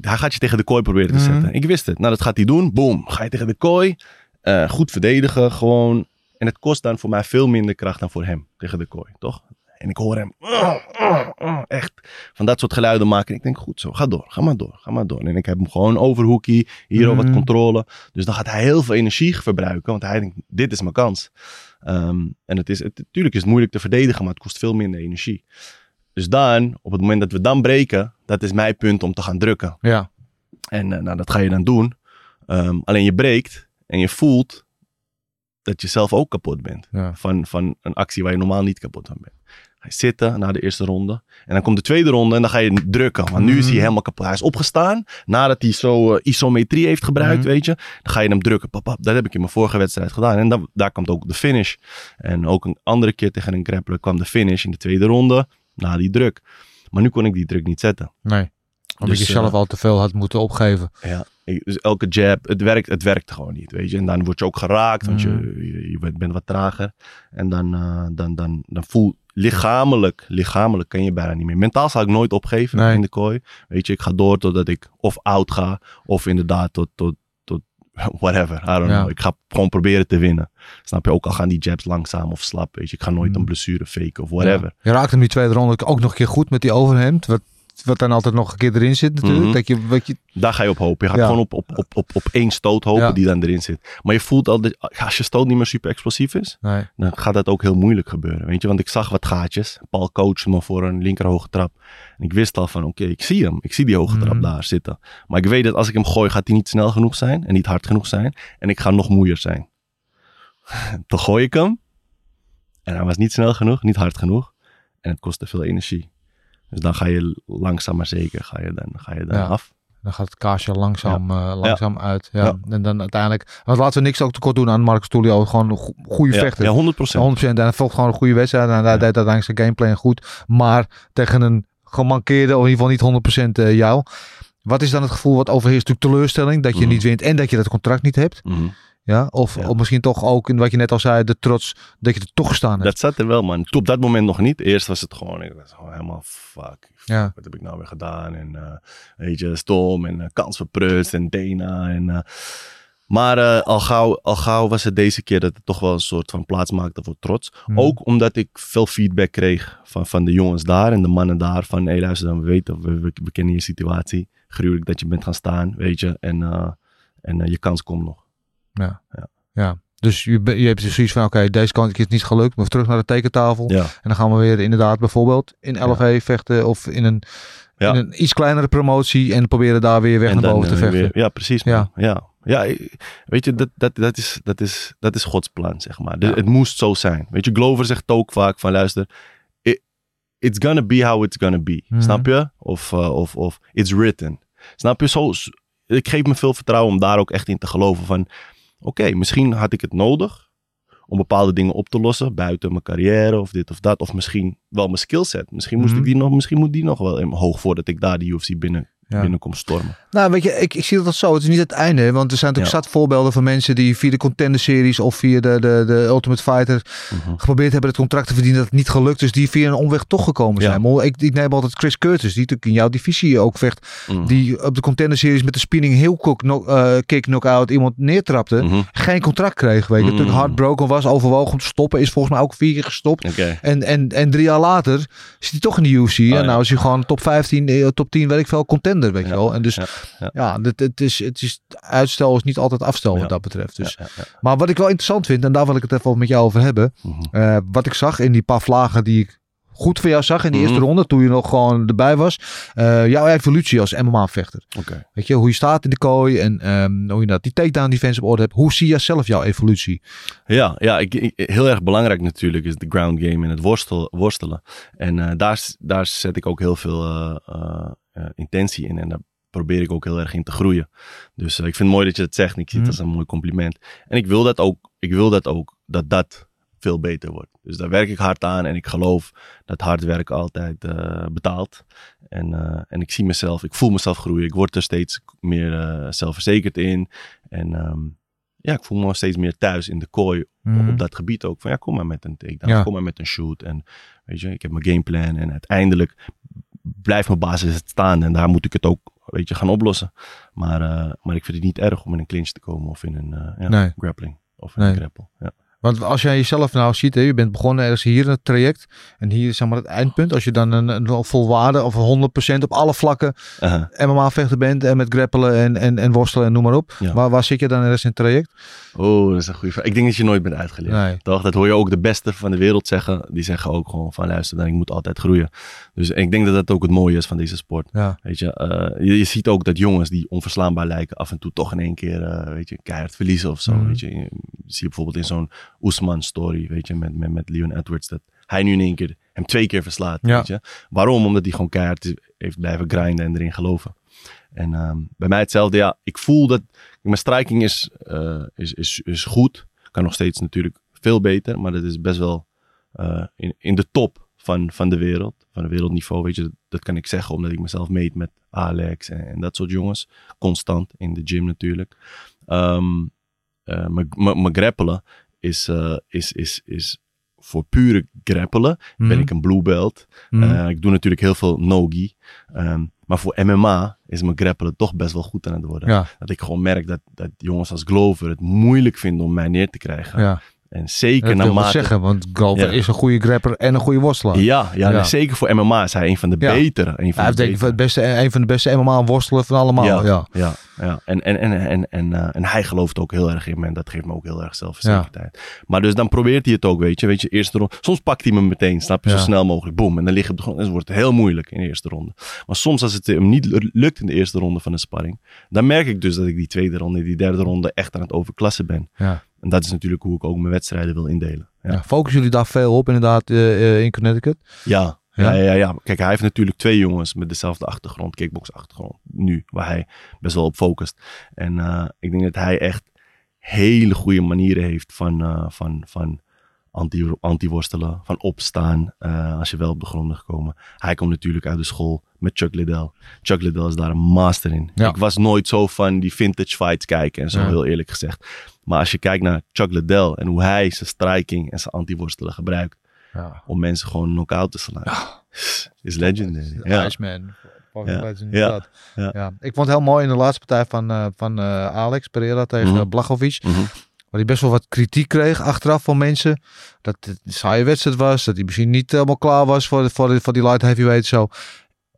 [0.01, 1.23] Hij gaat je tegen de kooi proberen te Mhm.
[1.31, 1.53] zetten.
[1.53, 1.99] Ik wist het.
[1.99, 2.73] Nou, dat gaat hij doen.
[2.73, 3.07] Boom.
[3.07, 3.95] Ga je tegen de kooi.
[4.41, 5.51] Eh, goed verdedigen.
[5.51, 6.07] Gewoon.
[6.37, 8.47] En het kost dan voor mij veel minder kracht dan voor hem.
[8.57, 9.43] Tegen de kooi, toch?
[9.77, 10.33] En ik hoor hem
[11.67, 11.91] echt
[12.33, 13.27] van dat soort geluiden maken.
[13.29, 15.19] En ik denk, goed zo, ga door, ga maar door, ga maar door.
[15.19, 17.33] En ik heb hem gewoon overhoekie, hier al wat Mhm.
[17.33, 17.85] controle.
[18.11, 21.29] Dus dan gaat hij heel veel energie verbruiken, want hij denkt, dit is mijn kans.
[21.79, 24.99] Ehm, en het is, natuurlijk is het moeilijk te verdedigen, maar het kost veel minder
[24.99, 25.43] energie.
[26.13, 29.21] Dus dan, op het moment dat we dan breken, dat is mijn punt om te
[29.21, 29.77] gaan drukken.
[29.81, 30.11] ja.
[30.69, 31.93] En eh, nou, dat ga je dan doen.
[32.47, 34.65] Ehm, alleen je breekt en je voelt
[35.61, 36.87] dat je zelf ook kapot bent.
[36.91, 37.11] Ja.
[37.15, 39.35] Van, van een actie waar je normaal niet kapot van bent.
[39.79, 41.21] Ga je zitten na de eerste ronde.
[41.45, 43.31] En dan komt de tweede ronde en dan ga je drukken.
[43.31, 43.79] Want nu is hij Mhm.
[43.81, 44.25] helemaal kapot.
[44.25, 45.03] Hij is opgestaan.
[45.25, 47.47] Nadat hij zo eh, isometrie heeft gebruikt, Mhm.
[47.47, 47.75] weet je.
[48.01, 48.69] Dan ga je hem drukken.
[48.69, 48.97] Pap, pap.
[49.03, 50.37] Dat heb ik in mijn vorige wedstrijd gedaan.
[50.37, 51.75] En dan, daar komt ook de finish.
[52.17, 55.47] En ook een andere keer tegen een grappler kwam de finish in de tweede ronde.
[55.75, 56.41] Na die druk.
[56.89, 58.11] Maar nu kon ik die druk niet zetten.
[58.21, 58.51] Nee.
[58.99, 60.91] Omdat Dus, je zelf eh, al te veel had moeten opgeven.
[61.01, 61.25] Ja,
[61.63, 63.97] dus elke jab, het werkt, het werkt gewoon niet, weet je.
[63.97, 66.91] En dan word je ook geraakt, want je, je, je bent, wat trager.
[67.31, 71.57] En dan, eh, dan, dan, dan voel lichamelijk, lichamelijk kan je bijna niet meer.
[71.57, 72.95] Mentaal zal ik nooit opgeven Nee.
[72.95, 73.39] in de kooi.
[73.67, 77.15] Weet je, ik ga door totdat ik of oud ga, of inderdaad tot, tot
[78.19, 78.97] whatever, I don't Ja.
[78.99, 79.09] know.
[79.09, 80.49] Ik ga gewoon proberen te winnen.
[80.83, 81.11] Snap je?
[81.11, 82.95] Ook al gaan die jabs langzaam of slap, weet je.
[82.95, 83.39] Ik ga nooit Mhm.
[83.39, 84.63] een blessure faken of whatever.
[84.63, 84.73] Ja.
[84.81, 87.25] Je raakte hem die tweede ronde ook nog een keer goed met die overhemd.
[87.25, 87.41] Wat,
[87.83, 89.43] wat dan altijd nog een keer erin zit natuurlijk.
[89.43, 89.53] Mhm.
[89.53, 91.05] Dat je, wat je, Daar ga je op hopen.
[91.07, 91.27] Je gaat Ja.
[91.27, 93.11] gewoon op, op, op, op, op één stoot hopen Ja.
[93.11, 93.99] die dan erin zit.
[94.01, 96.87] Maar je voelt al, dat als je stoot niet meer super explosief is, nee.
[96.95, 98.45] dan gaat dat ook heel moeilijk gebeuren.
[98.47, 99.79] Weet je, want ik zag wat gaatjes.
[99.89, 101.71] Paul coachte me voor een linker hoge trap.
[102.17, 103.57] En ik wist al van, oké, ik zie hem.
[103.61, 104.41] Ik zie die hoge trap Mhm.
[104.41, 104.99] daar zitten.
[105.27, 107.53] Maar ik weet dat als ik hem gooi, gaat hij niet snel genoeg zijn en
[107.53, 108.33] niet hard genoeg zijn.
[108.59, 109.69] En ik ga nog moeier zijn.
[111.07, 111.79] Toen gooi ik hem.
[112.83, 114.53] En hij was niet snel genoeg, niet hard genoeg.
[115.01, 116.11] En het kostte veel energie.
[116.73, 119.45] Dus dan ga je langzaam maar zeker ga je dan, ga je dan Ja.
[119.45, 119.71] af.
[120.01, 122.29] Dan gaat het kaasje langzaam, eh, langzaam uit.
[122.31, 122.53] Ja.
[122.69, 123.61] En dan uiteindelijk...
[123.63, 125.45] Want laten we niks ook tekort doen aan Marcus Tulio.
[125.45, 126.63] Gewoon een go- goede Ja, vechter.
[126.65, 127.23] ja 100 procent.
[127.23, 127.57] 100%.
[127.57, 128.69] En hij volgt gewoon een goede wedstrijd.
[128.69, 130.43] En hij deed uiteindelijk zijn gameplan goed.
[130.47, 133.01] Maar tegen een gemankeerde, of in ieder geval niet
[133.57, 134.03] 100% eh, jou.
[134.61, 135.87] Wat is dan het gevoel wat overheerst?
[135.87, 136.89] Natuurlijk teleurstelling dat je Mhm.
[136.89, 138.43] niet wint en dat je dat contract niet hebt.
[138.43, 138.63] Mhm.
[139.03, 139.27] Ja?
[139.29, 139.67] Of, Ja.
[139.69, 142.33] of misschien toch ook, in wat je net al zei, de trots dat je er
[142.33, 142.83] toch gestaan hebt.
[142.83, 143.65] Dat zat er wel, man.
[143.69, 144.61] Op dat moment nog niet.
[144.61, 146.91] Eerst was het gewoon, ik was gewoon helemaal fuck.
[147.05, 147.31] Ja.
[147.35, 148.35] Wat heb ik nou weer gedaan?
[148.35, 148.77] En eh,
[149.17, 151.89] weet je, Storm en eh, kans verprutst en Dana.
[151.89, 152.19] En, eh,
[153.05, 156.31] maar al, gauw, al gauw was het deze keer dat het toch wel een soort
[156.31, 157.53] van plaats maakte voor trots.
[157.65, 157.79] Mhm.
[157.79, 161.63] Ook omdat ik veel feedback kreeg van, van de jongens daar en de mannen daar.
[161.63, 164.29] Van, hé luister dan, we weten, we, we, we kennen je situatie.
[164.47, 166.17] Gruwelijk dat je bent gaan staan, weet je.
[166.19, 166.41] En,
[167.21, 168.22] en je kans komt nog.
[168.73, 169.01] Ja.
[169.11, 169.27] Ja.
[169.51, 169.77] ja.
[169.95, 172.55] Dus je, je hebt dus zoiets van, oké, deze kant is niet gelukt.
[172.55, 173.71] Maar terug naar de tekentafel.
[173.71, 173.81] Ja.
[173.81, 176.67] En dan gaan we weer inderdaad bijvoorbeeld in LFE vechten.
[176.67, 177.21] Of in een,
[177.77, 177.89] Ja.
[177.89, 179.33] in een iets kleinere promotie.
[179.33, 180.99] En proberen daar weer weg En naar boven te eh, vechten.
[181.01, 181.63] weer- ja, precies.
[181.63, 181.73] Man.
[181.73, 181.91] Ja.
[181.95, 182.23] Ja.
[182.43, 182.75] Ja.
[183.25, 186.19] weet je, dat, dat, dat, is, dat, is, dat is Gods plan, zeg maar.
[186.19, 186.25] De-.
[186.27, 187.27] Het moest zo zijn.
[187.29, 189.09] Weet je, Glover zegt ook vaak van, luister,
[189.61, 189.81] it-
[190.39, 191.83] it's gonna be how it's gonna be.
[191.87, 192.01] Mhm.
[192.01, 192.49] Snap je?
[192.57, 194.39] Of, eh, of, of it's written.
[194.75, 195.07] Snap je?
[195.07, 195.31] Zo,
[195.85, 198.27] ik geef me veel vertrouwen om daar ook echt in te geloven van,
[198.83, 200.51] oké, misschien had ik het nodig
[201.05, 203.99] om bepaalde dingen op te lossen buiten mijn carrière of dit of dat.
[203.99, 205.51] Of misschien wel mijn skillset.
[205.51, 205.99] Misschien, moest Mhm.
[205.99, 208.57] ik die nog, misschien moet die nog wel in hoog voordat ik daar de UFC
[208.59, 209.21] binnen, Ja.
[209.21, 209.95] binnenkom stormen.
[210.11, 211.33] Nou, weet je, ik, ik zie dat zo.
[211.33, 212.11] Het is niet het einde.
[212.11, 212.81] Want er zijn natuurlijk Ja.
[212.89, 216.41] zat voorbeelden van mensen die via de contender series of via de, de, de Ultimate
[216.43, 216.81] Fighter
[217.13, 217.29] Mhm.
[217.37, 219.31] geprobeerd hebben het contract te verdienen dat het niet gelukt is.
[219.31, 220.69] Die via een omweg toch gekomen Ja.
[220.69, 220.81] zijn.
[220.81, 223.87] Maar ik, ik neem altijd Chris Curtis, die natuurlijk in jouw divisie ook vecht.
[224.07, 224.25] Mhm.
[224.25, 227.93] Die op de contender series met de spinning heel kick, knock, eh, kick knockout iemand
[227.97, 228.55] neertrapte.
[228.63, 228.81] Mhm.
[228.91, 230.09] Geen contract kreeg, weet je.
[230.11, 231.99] Natuurlijk heartbroken was, overwogen om te stoppen.
[232.01, 233.37] Is volgens mij ook vier keer gestopt.
[233.61, 234.97] En, en, en drie jaar later
[235.39, 236.17] zit hij toch in de UFC.
[236.17, 236.41] en ja.
[236.41, 239.29] nou is hij gewoon top 15, eh, top 10, weet ik veel, contender, weet je
[239.33, 239.53] wel.
[239.53, 239.77] En dus
[240.33, 243.75] ja, dit, het, is, het is uitstel is niet altijd afstel wat dat betreft.
[243.75, 243.97] Dus.
[244.41, 246.61] Maar wat ik wel interessant vind, en daar wil ik het even met jou over
[246.61, 246.93] hebben.
[247.01, 247.21] Mhm.
[247.31, 249.41] eh, wat ik zag in die paar vlagen die ik
[249.75, 250.65] goed voor jou zag in de Mhm.
[250.67, 252.39] eerste ronde, toen je nog gewoon erbij was.
[252.73, 254.63] eh, jouw evolutie als MMA-vechter.
[254.77, 255.07] Oké.
[255.13, 257.89] Weet je, hoe je staat in de kooi en ehm, hoe je dat, die takedown
[257.89, 258.53] defense op orde hebt.
[258.53, 260.01] Hoe zie jij zelf jouw evolutie?
[260.45, 264.07] Ja, ja ik, ik- heel erg belangrijk natuurlijk is de ground game en het worstel,
[264.11, 264.61] worstelen.
[264.97, 267.03] En eh, daar, daar zet ik ook heel veel
[268.35, 268.97] intentie in.
[268.97, 270.89] En daar probeer ik ook heel erg in te groeien.
[271.35, 272.57] Dus eh, ik vind het mooi dat je het zegt.
[272.57, 273.77] Ik zie het als een mooi compliment.
[274.07, 276.47] En ik wil dat ook, ik wil dat ook, dat dat
[276.79, 277.51] veel beter wordt.
[277.61, 278.65] Dus daar werk ik hard aan.
[278.65, 279.31] En ik geloof
[279.65, 281.83] dat hard werken altijd eh, betaalt.
[282.29, 284.45] En, eh, en ik zie mezelf, ik voel mezelf groeien.
[284.45, 287.09] Ik word er steeds meer eh, zelfverzekerd in.
[287.49, 287.99] En ehm,
[288.55, 290.89] ja, ik voel me steeds meer thuis in de kooi Mhm.
[290.89, 291.61] op dat gebied ook.
[291.61, 292.83] Van ja, kom maar met een takedown, Ja.
[292.83, 293.61] kom maar met een shoot.
[293.61, 293.83] En
[294.25, 296.15] weet je, ik heb mijn gameplan en uiteindelijk
[296.83, 298.23] blijft mijn basis staan.
[298.23, 300.13] En daar moet ik het ook, weet je, gaan oplossen.
[300.53, 303.03] Maar, eh, maar ik vind het niet erg om in een clinch te komen of
[303.03, 303.93] in een eh, ja, Nee.
[303.97, 304.37] grappling.
[304.55, 304.91] Of in Nee.
[304.91, 305.27] een grapple.
[305.39, 305.51] Ja.
[305.83, 308.85] Want als jij jezelf nou ziet, hè, je bent begonnen ergens hier in het traject.
[309.19, 310.33] En hier is zeg maar het eindpunt.
[310.33, 311.93] Als je dan een, een volwaarde of
[312.53, 313.89] 100% op alle vlakken Aha.
[313.97, 314.83] MMA-vechter bent.
[314.83, 316.95] En met grappelen en, en, en worstelen en noem maar op.
[316.99, 317.13] Ja.
[317.13, 318.51] Waar, waar zit je dan ergens in het traject?
[318.95, 319.85] Oh, dat is een goede vraag.
[319.85, 320.93] Ik denk dat je nooit bent uitgeleerd.
[320.93, 321.17] Nee.
[321.17, 321.41] Toch?
[321.41, 323.25] Dat hoor je ook de beste van de wereld zeggen.
[323.31, 325.49] Die zeggen ook gewoon van luister, dan, ik moet altijd groeien.
[325.93, 327.89] Dus ik denk dat dat ook het mooie is van deze sport.
[327.91, 328.17] Ja.
[328.21, 331.51] Weet je, eh, je, je ziet ook dat jongens die onverslaanbaar lijken af en toe
[331.53, 333.73] toch in één keer, eh, weet je, keihard verliezen of zo.
[333.73, 333.87] Mhm.
[333.87, 334.29] Weet je, je
[334.65, 335.49] zie je bijvoorbeeld in zo'n
[335.83, 339.15] Oesman story, weet je, met, met, met Leon Edwards, dat hij nu in één keer
[339.33, 340.19] hem twee keer verslaat.
[340.21, 340.37] Ja.
[340.37, 340.59] Weet je.
[340.89, 341.25] Waarom?
[341.25, 343.95] Omdat hij gewoon keihard heeft blijven grinden en erin geloven.
[344.53, 346.61] En ehm, bij mij hetzelfde, ja, ik voel dat
[347.01, 349.65] mijn striking is, eh, is, is, is goed.
[349.91, 352.47] Kan nog steeds natuurlijk veel beter, maar dat is best wel
[352.91, 355.45] eh, in, in de top van, van de wereld.
[355.51, 356.41] Van de wereldniveau, weet je.
[356.41, 359.69] Dat, dat kan ik zeggen omdat ik mezelf meet met Alex en, en dat soort
[359.71, 360.07] jongens.
[360.37, 361.97] Constant in de gym natuurlijk.
[362.45, 363.05] Ehm
[363.63, 365.03] eh, maar- maar maar grappelen
[365.43, 366.97] is, eh, is, is, is
[367.37, 369.19] voor pure grappelen ben Mhm.
[369.19, 370.07] ik een blue belt.
[370.29, 370.43] Mhm.
[370.43, 372.13] Eh, ik doe natuurlijk heel veel no-gi.
[372.53, 375.89] Ehm, maar voor MMA is mijn grappelen toch best wel goed aan het worden.
[375.89, 379.47] ja, Dat ik gewoon merk dat, dat jongens als Glover het moeilijk vinden om mij
[379.47, 380.21] neer te krijgen.
[380.21, 380.41] ja.
[380.73, 381.71] En zeker Dat naarmate...
[381.71, 382.71] zeggen, want Galver Ja.
[382.71, 384.37] is een goede grapper en een goede worstelaar.
[384.39, 386.93] Ja, ja, zeker voor MMA is hij een van de betere.
[386.97, 387.67] Een van Hij de heeft denk ik betere.
[387.67, 390.05] het beste, een van de beste MMA-worstelen van allemaal.
[390.05, 390.25] Ja.
[390.33, 390.99] Ja, ja.
[391.05, 393.67] En, en, en, en, en, eh, en hij gelooft ook heel erg in me.
[393.67, 395.39] En dat geeft me ook heel erg zelfverzekerdheid.
[395.65, 397.07] Maar dus dan probeert hij het ook, weet je.
[397.07, 397.73] Weet je, eerste ronde.
[397.81, 399.75] Soms pakt hij me meteen, snap je, zo snel mogelijk.
[399.75, 399.97] Boom.
[399.97, 400.57] En dan lig je op de grond.
[400.57, 402.11] En dan wordt het heel moeilijk in de eerste ronde.
[402.45, 405.19] Maar soms als het hem niet lu- lukt in de eerste ronde van een sparring.
[405.49, 408.11] Dan merk ik dus dat ik die tweede ronde, die derde ronde echt aan het
[408.13, 408.89] overklassen ben.
[408.95, 409.23] Ja.
[409.43, 411.49] En dat is natuurlijk hoe ik ook mijn wedstrijden wil indelen.
[411.63, 411.71] Ja.
[411.71, 414.37] Ja, focussen jullie daar veel op inderdaad eh, eh, in Connecticut?
[414.63, 415.31] Ja, Ja?
[415.31, 415.75] ja, ja, ja.
[415.83, 419.87] Kijk, hij heeft natuurlijk twee jongens met dezelfde achtergrond, kickbox achtergrond, nu, waar hij
[420.19, 421.01] best wel op focust.
[421.33, 422.83] En eh, ik denk dat hij echt
[423.37, 426.19] hele goede manieren heeft van, eh, van, van
[426.71, 428.93] anti, anti-worstelen, van opstaan
[429.39, 430.55] als je wel op de grond bent gekomen.
[430.77, 432.89] Hij komt natuurlijk uit de school met Chuck Liddell.
[433.21, 434.71] Chuck Liddell is daar een master in.
[434.75, 434.89] Ja.
[434.89, 438.25] Ik was nooit zo van die vintage fights kijken en zo, heel eerlijk gezegd.
[438.63, 442.33] Maar als je kijkt naar Chuck Liddell en hoe hij zijn striking en zijn anti-worstelen
[442.33, 442.77] gebruikt,
[443.13, 443.43] Ja.
[443.45, 444.83] om mensen gewoon knock-out te slaan.
[445.81, 446.59] Is legendary.
[446.63, 446.85] Ja.
[446.85, 447.33] Iceman.
[447.85, 448.13] Ja.
[448.31, 448.65] Ja.
[448.95, 449.09] Ja.
[449.13, 449.31] Ja.
[449.39, 452.45] Ik vond het heel mooi in de laatste partij van, eh, van eh, Alex Pereira
[452.45, 452.77] tegen Mhm.
[452.79, 453.39] eh, Blachowicz.
[453.39, 453.53] Mhm.
[453.59, 456.41] Waar hij best wel wat kritiek kreeg achteraf van mensen.
[456.81, 458.23] Dat het een saaie wedstrijd was.
[458.25, 461.05] Dat hij misschien niet helemaal klaar was voor, voor, voor die light heavyweight.
[461.05, 461.27] Zo.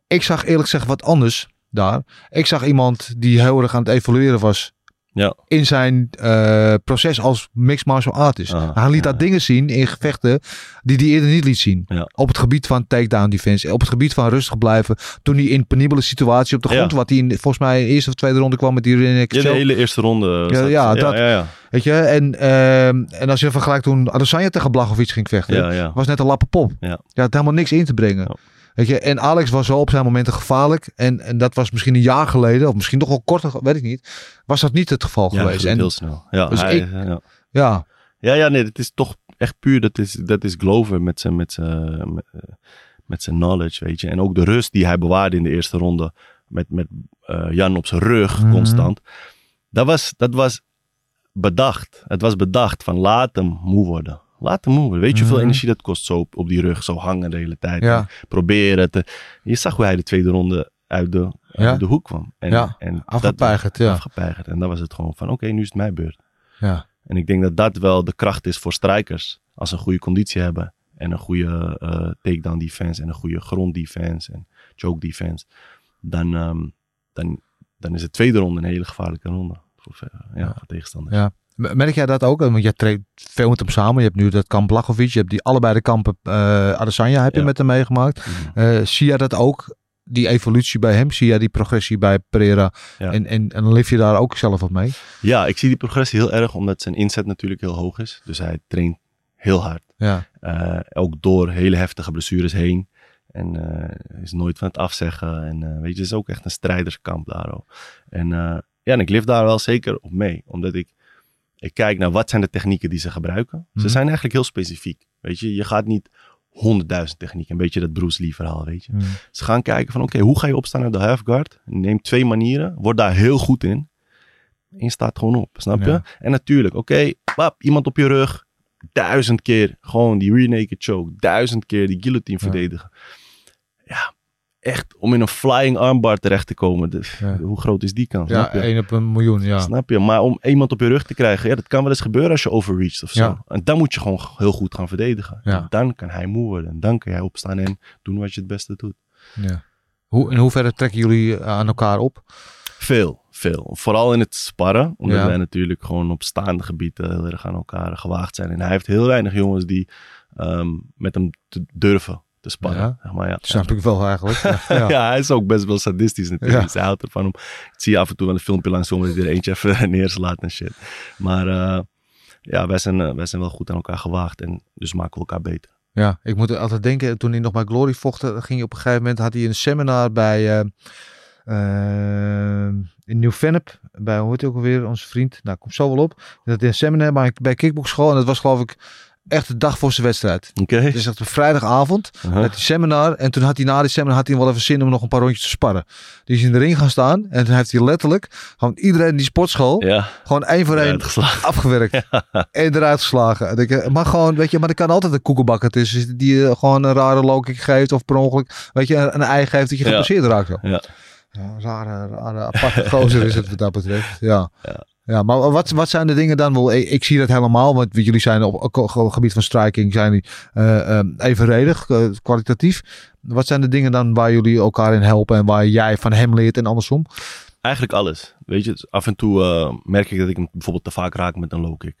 [0.06, 2.02] Ik zag eerlijk gezegd wat anders daar.
[2.28, 4.72] Ik zag iemand die heel erg aan het evolueren was.
[5.16, 5.34] Ja.
[5.48, 8.52] In zijn eh, proces als mixed martial artist.
[8.52, 9.10] Ah, hij liet ja.
[9.10, 10.40] daar dingen zien in gevechten
[10.82, 11.88] die hij eerder niet liet zien.
[12.14, 13.72] Op het gebied van takedown defense.
[13.72, 14.96] Op het gebied van rustig blijven.
[15.22, 16.92] Toen hij in penibele situatie op de grond.
[16.92, 19.34] Wat hij in, volgens mij in de eerste of tweede ronde kwam met die naked
[19.34, 20.48] Ja, de hele eerste ronde.
[20.50, 24.48] Ja, ja, dat- ja, ja, Weet je, en, ehm, en als je vergelijkt toen Adesanya
[24.48, 26.72] tegen Blachowicz ging vechten, was net een lappe pop.
[26.80, 27.00] Ja.
[27.12, 28.36] Had helemaal niks in te brengen.
[28.76, 28.82] Ja.
[28.84, 30.92] Weet je, en Alex was wel op zijn momenten gevaarlijk.
[30.96, 33.82] En, en dat was misschien een jaar geleden, of misschien nog wel korter, weet ik
[33.82, 34.08] niet.
[34.46, 35.64] Was dat niet het geval Ja, geweest.
[35.64, 36.24] En heel snel.
[36.30, 37.20] Ja, Dus hij- ik- ja.
[37.50, 37.86] ja,
[38.18, 41.36] ja, ja, nee, het is toch echt puur, dat is, dat is Glover met zijn,
[41.36, 42.40] met zijn, met, eh,
[43.06, 44.08] met zijn knowledge, weet je.
[44.08, 46.12] En ook de rust die hij bewaarde in de eerste ronde,
[46.46, 46.86] met, met
[47.20, 48.50] eh, Jan op zijn rug, Mhm.
[48.52, 49.00] constant.
[49.70, 50.60] Dat was, dat was
[51.32, 52.04] bedacht.
[52.06, 54.20] Het was bedacht van laat hem moe worden.
[54.38, 55.00] Laat hem worden.
[55.00, 55.44] Weet je hoeveel Mhm.
[55.46, 57.82] energie dat kost zo op, op die rug, zo hangen de hele tijd.
[57.82, 58.06] Ja.
[58.28, 59.04] Proberen te...
[59.42, 61.76] Je zag hoe hij de tweede ronde uit de, Ja.
[61.76, 62.32] de hoek kwam.
[62.38, 63.92] En, Ja, en dat- afgepeigerd, ja.
[63.92, 64.48] Afgepeigerd.
[64.48, 66.20] En dan was het gewoon van, oké, nu is het mijn beurt.
[66.60, 66.86] ja.
[67.06, 69.40] En ik denk dat dat wel de kracht is voor strijkers.
[69.54, 70.74] Als ze een goede conditie hebben.
[70.96, 73.02] En een goede eh takedown defense.
[73.02, 74.32] En een goede gronddefense.
[74.32, 74.46] En
[74.76, 75.44] choke defense.
[76.00, 76.66] Dan, ehm,
[77.12, 77.40] dan,
[77.78, 79.54] dan is de tweede ronde een hele gevaarlijke ronde.
[79.76, 81.16] Voor, ver- ja, voor tegenstanders.
[81.16, 81.32] Ja.
[81.56, 82.40] Merk jij dat ook?
[82.40, 83.96] Want jij treedt veel met hem samen.
[84.02, 85.12] Je hebt nu dat kamp Blachowicz.
[85.12, 87.44] Je hebt die allebei de kampen eh Adesanya heb je Ja.
[87.44, 88.26] met hem meegemaakt.
[88.26, 88.58] Mhm.
[88.58, 89.76] Eh, zie jij dat ook?
[90.04, 91.10] Die evolutie bij hem?
[91.10, 92.72] Zie jij die progressie bij Pereira?
[92.98, 93.12] Ja.
[93.12, 94.92] En, en, en leef je daar ook zelf op mee?
[95.20, 96.54] Ja, ik zie die progressie heel erg.
[96.54, 98.22] Omdat zijn inzet natuurlijk heel hoog is.
[98.24, 98.96] Dus hij traint
[99.34, 99.82] heel hard.
[99.96, 100.26] Ja.
[100.40, 102.88] Eh, ook door hele heftige blessures heen.
[103.30, 103.56] En
[104.22, 105.44] is nooit van het afzeggen.
[105.44, 107.52] En weet je, het is ook echt een strijderskamp daar.
[108.08, 108.28] En
[108.82, 110.42] ja, en ik leef daar wel zeker op mee.
[110.46, 110.88] Omdat ik,
[111.56, 113.68] ik kijk naar wat zijn de technieken die ze gebruiken.
[113.72, 113.80] Mhm.
[113.80, 115.06] Ze zijn eigenlijk heel specifiek.
[115.20, 116.10] Weet je, je gaat niet
[116.48, 117.52] honderdduizend technieken.
[117.52, 118.92] Een beetje dat Bruce Lee verhaal, weet je.
[119.30, 121.60] Ze gaan kijken van oké, hoe ga je opstaan uit de half guard?
[121.64, 122.74] Neem twee manieren.
[122.78, 123.88] Word daar heel goed in.
[124.70, 125.90] En je staat gewoon op, snap je?
[125.90, 126.04] Ja.
[126.18, 128.44] En natuurlijk, oké, pap, iemand op je rug.
[128.92, 131.12] Duizend keer gewoon die rear naked choke.
[131.16, 132.50] Duizend keer die guillotine Ja.
[132.50, 132.90] verdedigen.
[133.84, 134.14] Ja,
[134.66, 137.02] echt om in een flying armbar terecht te komen.
[137.20, 137.36] Ja.
[137.36, 138.30] Hoe groot is die kans?
[138.30, 138.52] Ja?
[138.52, 139.58] 1 op een miljoen, ja.
[139.58, 139.98] Snap je?
[139.98, 142.42] Maar om iemand op je rug te krijgen, ja, dat kan wel eens gebeuren als
[142.42, 143.22] je overreacht of zo.
[143.22, 143.42] Ja.
[143.46, 145.40] En dan moet je gewoon heel goed gaan verdedigen.
[145.42, 145.66] Ja.
[145.68, 146.70] Dan kan hij moe worden.
[146.70, 148.94] En dan kan jij opstaan en doen wat je het beste doet.
[149.34, 149.62] ja.
[150.06, 152.22] Hoe, in hoeverre trekken jullie aan elkaar op?
[152.78, 153.70] Veel, veel.
[153.72, 154.94] Vooral in het sparren.
[154.96, 158.50] Omdat wij natuurlijk gewoon op staande gebieden heel erg aan elkaar gewaagd zijn.
[158.50, 159.88] En hij heeft heel weinig jongens die
[160.36, 162.98] ehm, met hem te durven te sparren.
[163.02, 163.12] Ja.
[163.12, 163.38] Maar, ja.
[163.40, 164.38] Snap ik wel eigenlijk.
[164.68, 165.08] Ja.
[165.08, 166.72] Hij is ook best wel sadistisch natuurlijk.
[166.72, 167.32] Hij houdt ervan om...
[167.72, 169.90] Ik zie af en toe wel een filmpje langs komen dat hij er eentje even
[169.96, 170.72] neerslaat en shit.
[171.16, 171.80] Maar eh,
[172.40, 174.40] ja, wij zijn, eh, wij zijn wel goed aan elkaar gewaagd.
[174.40, 175.70] En dus maken we elkaar beter.
[175.92, 178.78] Ja, ik moet altijd denken, toen hij nog bij Glory vocht, ging hij op een
[178.78, 180.64] gegeven moment, had hij een seminar bij, eh,
[181.44, 186.02] eh, in Nieuw-Vennep, bij, hoe heet hij ook alweer, onze vriend, nou, komt zo wel
[186.02, 186.22] op.
[186.44, 188.76] Dat hij een seminar bij, bij Kickbox School, en dat was geloof ik
[189.28, 190.50] echt de dag voor zijn wedstrijd.
[190.60, 190.78] Oké.
[190.78, 192.10] Is echt een vrijdagavond.
[192.32, 193.12] Met die seminar.
[193.14, 195.08] En toen had hij na die seminar had hij wel even zin om nog een
[195.08, 195.84] paar rondjes te sparren.
[196.24, 197.26] Die is in de ring gaan staan.
[197.30, 199.84] En toen heeft hij letterlijk gewoon iedereen in die sportschool.
[199.84, 201.00] Ja, Gewoon één voor één
[201.42, 201.94] afgewerkt.
[202.50, 203.48] En eruit geslagen.
[203.48, 206.54] En ik, maar gewoon, weet je, maar er kan altijd een koekenbakker tussen die je
[206.58, 207.92] gewoon een rare logic geeft.
[207.92, 209.90] Of per ongeluk, weet je, een ei geeft dat je Ja.
[209.90, 210.48] gepasseerd raakt.
[210.62, 210.82] Ja.
[211.30, 214.20] Ja, rare, rare, aparte gozer is het wat dat betreft.
[214.20, 214.50] Ja.
[215.06, 215.22] Ja.
[215.22, 216.52] Maar wat, wat zijn de dingen dan?
[216.52, 219.92] Wel, ik, ik zie dat helemaal, want jullie zijn op op het gebied van striking
[219.92, 222.82] zijn eh, evenredig, eh, kwalitatief.
[223.20, 226.34] Wat zijn de dingen dan waar jullie elkaar in helpen en waar jij van hem
[226.34, 227.04] leert en andersom?
[227.60, 228.34] Eigenlijk alles.
[228.46, 231.36] Weet je, af en toe eh, merk ik dat ik hem bijvoorbeeld te vaak raak
[231.36, 231.96] met een low kick.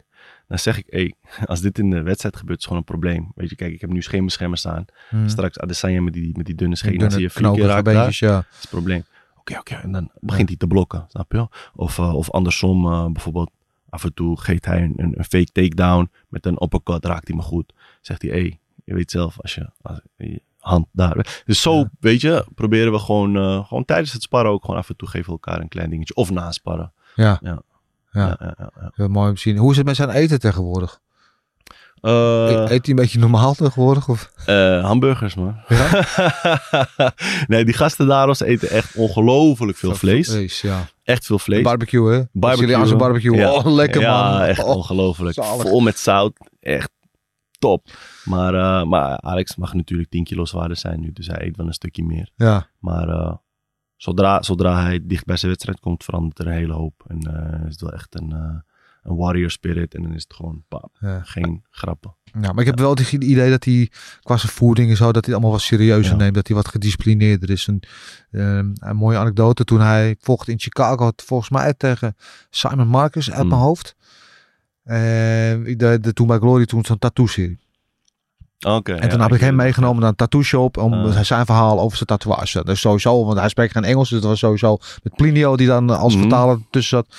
[0.48, 1.14] Dan zeg ik, hey,
[1.44, 3.32] als dit in de wedstrijd gebeurt, is gewoon een probleem.
[3.34, 4.84] Weet je, kijk, ik heb nu scheenbeschermers staan.
[5.26, 7.92] Straks Adesanya met die, met die dunne schenen, als hij je vier keer daar, ja.
[7.92, 9.04] dat is het probleem.
[9.50, 9.74] Oké, oké.
[9.74, 11.48] En dan begint hij te blokken, snap je?
[11.74, 13.50] Of, eh, of andersom, eh, bijvoorbeeld,
[13.88, 16.10] af en toe geeft hij een, een, fake takedown.
[16.28, 17.72] Met een uppercut raakt hij me goed.
[18.00, 21.42] Zegt hij, hey, je weet zelf, als je, als je hand daar...
[21.44, 21.90] Dus zo, Ja.
[22.00, 25.08] weet je, proberen we gewoon, eh, gewoon tijdens het sparren ook gewoon af en toe
[25.08, 26.14] geven we elkaar een klein dingetje.
[26.14, 26.92] Of na sparren.
[27.14, 27.38] Ja.
[27.42, 27.62] Ja.
[28.10, 28.26] Ja.
[28.26, 28.90] Ja, ja, ja, ja.
[28.94, 29.56] Heel mooi om te zien.
[29.56, 31.00] Hoe is het met zijn eten tegenwoordig?
[32.06, 34.08] Eh, Eet hij een beetje normaal tegenwoordig?
[34.08, 34.30] Of?
[34.46, 35.56] eh, hamburgers, man.
[35.68, 36.04] Ja?
[37.46, 40.28] nee, die gasten daar ons eten echt ongelooflijk veel vlees.
[40.30, 40.84] Vlees, ja.
[41.04, 41.62] Echt veel vlees.
[41.62, 42.22] Barbecue, hè?
[42.32, 42.96] Barbecue.
[42.96, 43.36] Barbecue.
[43.36, 43.52] Ja.
[43.52, 44.40] Oh, lekker ja, man.
[44.40, 44.76] echt Oh.
[44.76, 45.34] ongelooflijk.
[45.34, 45.68] zalig.
[45.68, 46.38] Vol met zout.
[46.60, 46.90] Echt
[47.58, 47.86] top.
[48.24, 51.12] Maar, eh, maar Alex mag natuurlijk 10 kilo zwaarder zijn nu.
[51.12, 52.30] Dus hij eet wel een stukje meer.
[52.34, 53.38] Ja, Maar
[53.96, 57.04] zodra, zodra hij dicht bij zijn wedstrijd komt, verandert er een hele hoop.
[57.08, 57.18] En
[57.66, 58.64] is het wel echt een,
[59.06, 59.94] een warrior spirit.
[59.94, 61.20] En dan is het gewoon pap, ja.
[61.24, 62.14] geen grappen.
[62.40, 63.90] Ja, maar ik heb wel het idee dat hij
[64.22, 66.18] qua zijn voeding en zo, dat hij allemaal wat serieuzer Ja.
[66.18, 66.34] neemt.
[66.34, 67.66] Dat hij wat gedisciplineerder is.
[67.66, 67.82] Een,
[68.30, 72.16] ehm, een mooie anekdote toen hij vocht in Chicago, volgens mij tegen
[72.50, 73.96] Simon Marcus uit mijn hoofd.
[74.84, 77.58] En ik de, de, toen bij Glory toen zo'n tattoo serie.
[78.66, 78.92] Oké.
[78.94, 81.20] En toen heb ik hem meegenomen naar een tattoo shop om Ah.
[81.20, 82.64] zijn verhaal over zijn tatoeage.
[82.64, 85.90] Dus sowieso, want hij spreekt geen Engels, dus dat was sowieso met Plinio die dan
[85.90, 86.20] als Mhm.
[86.22, 87.16] vertaler tussen zat.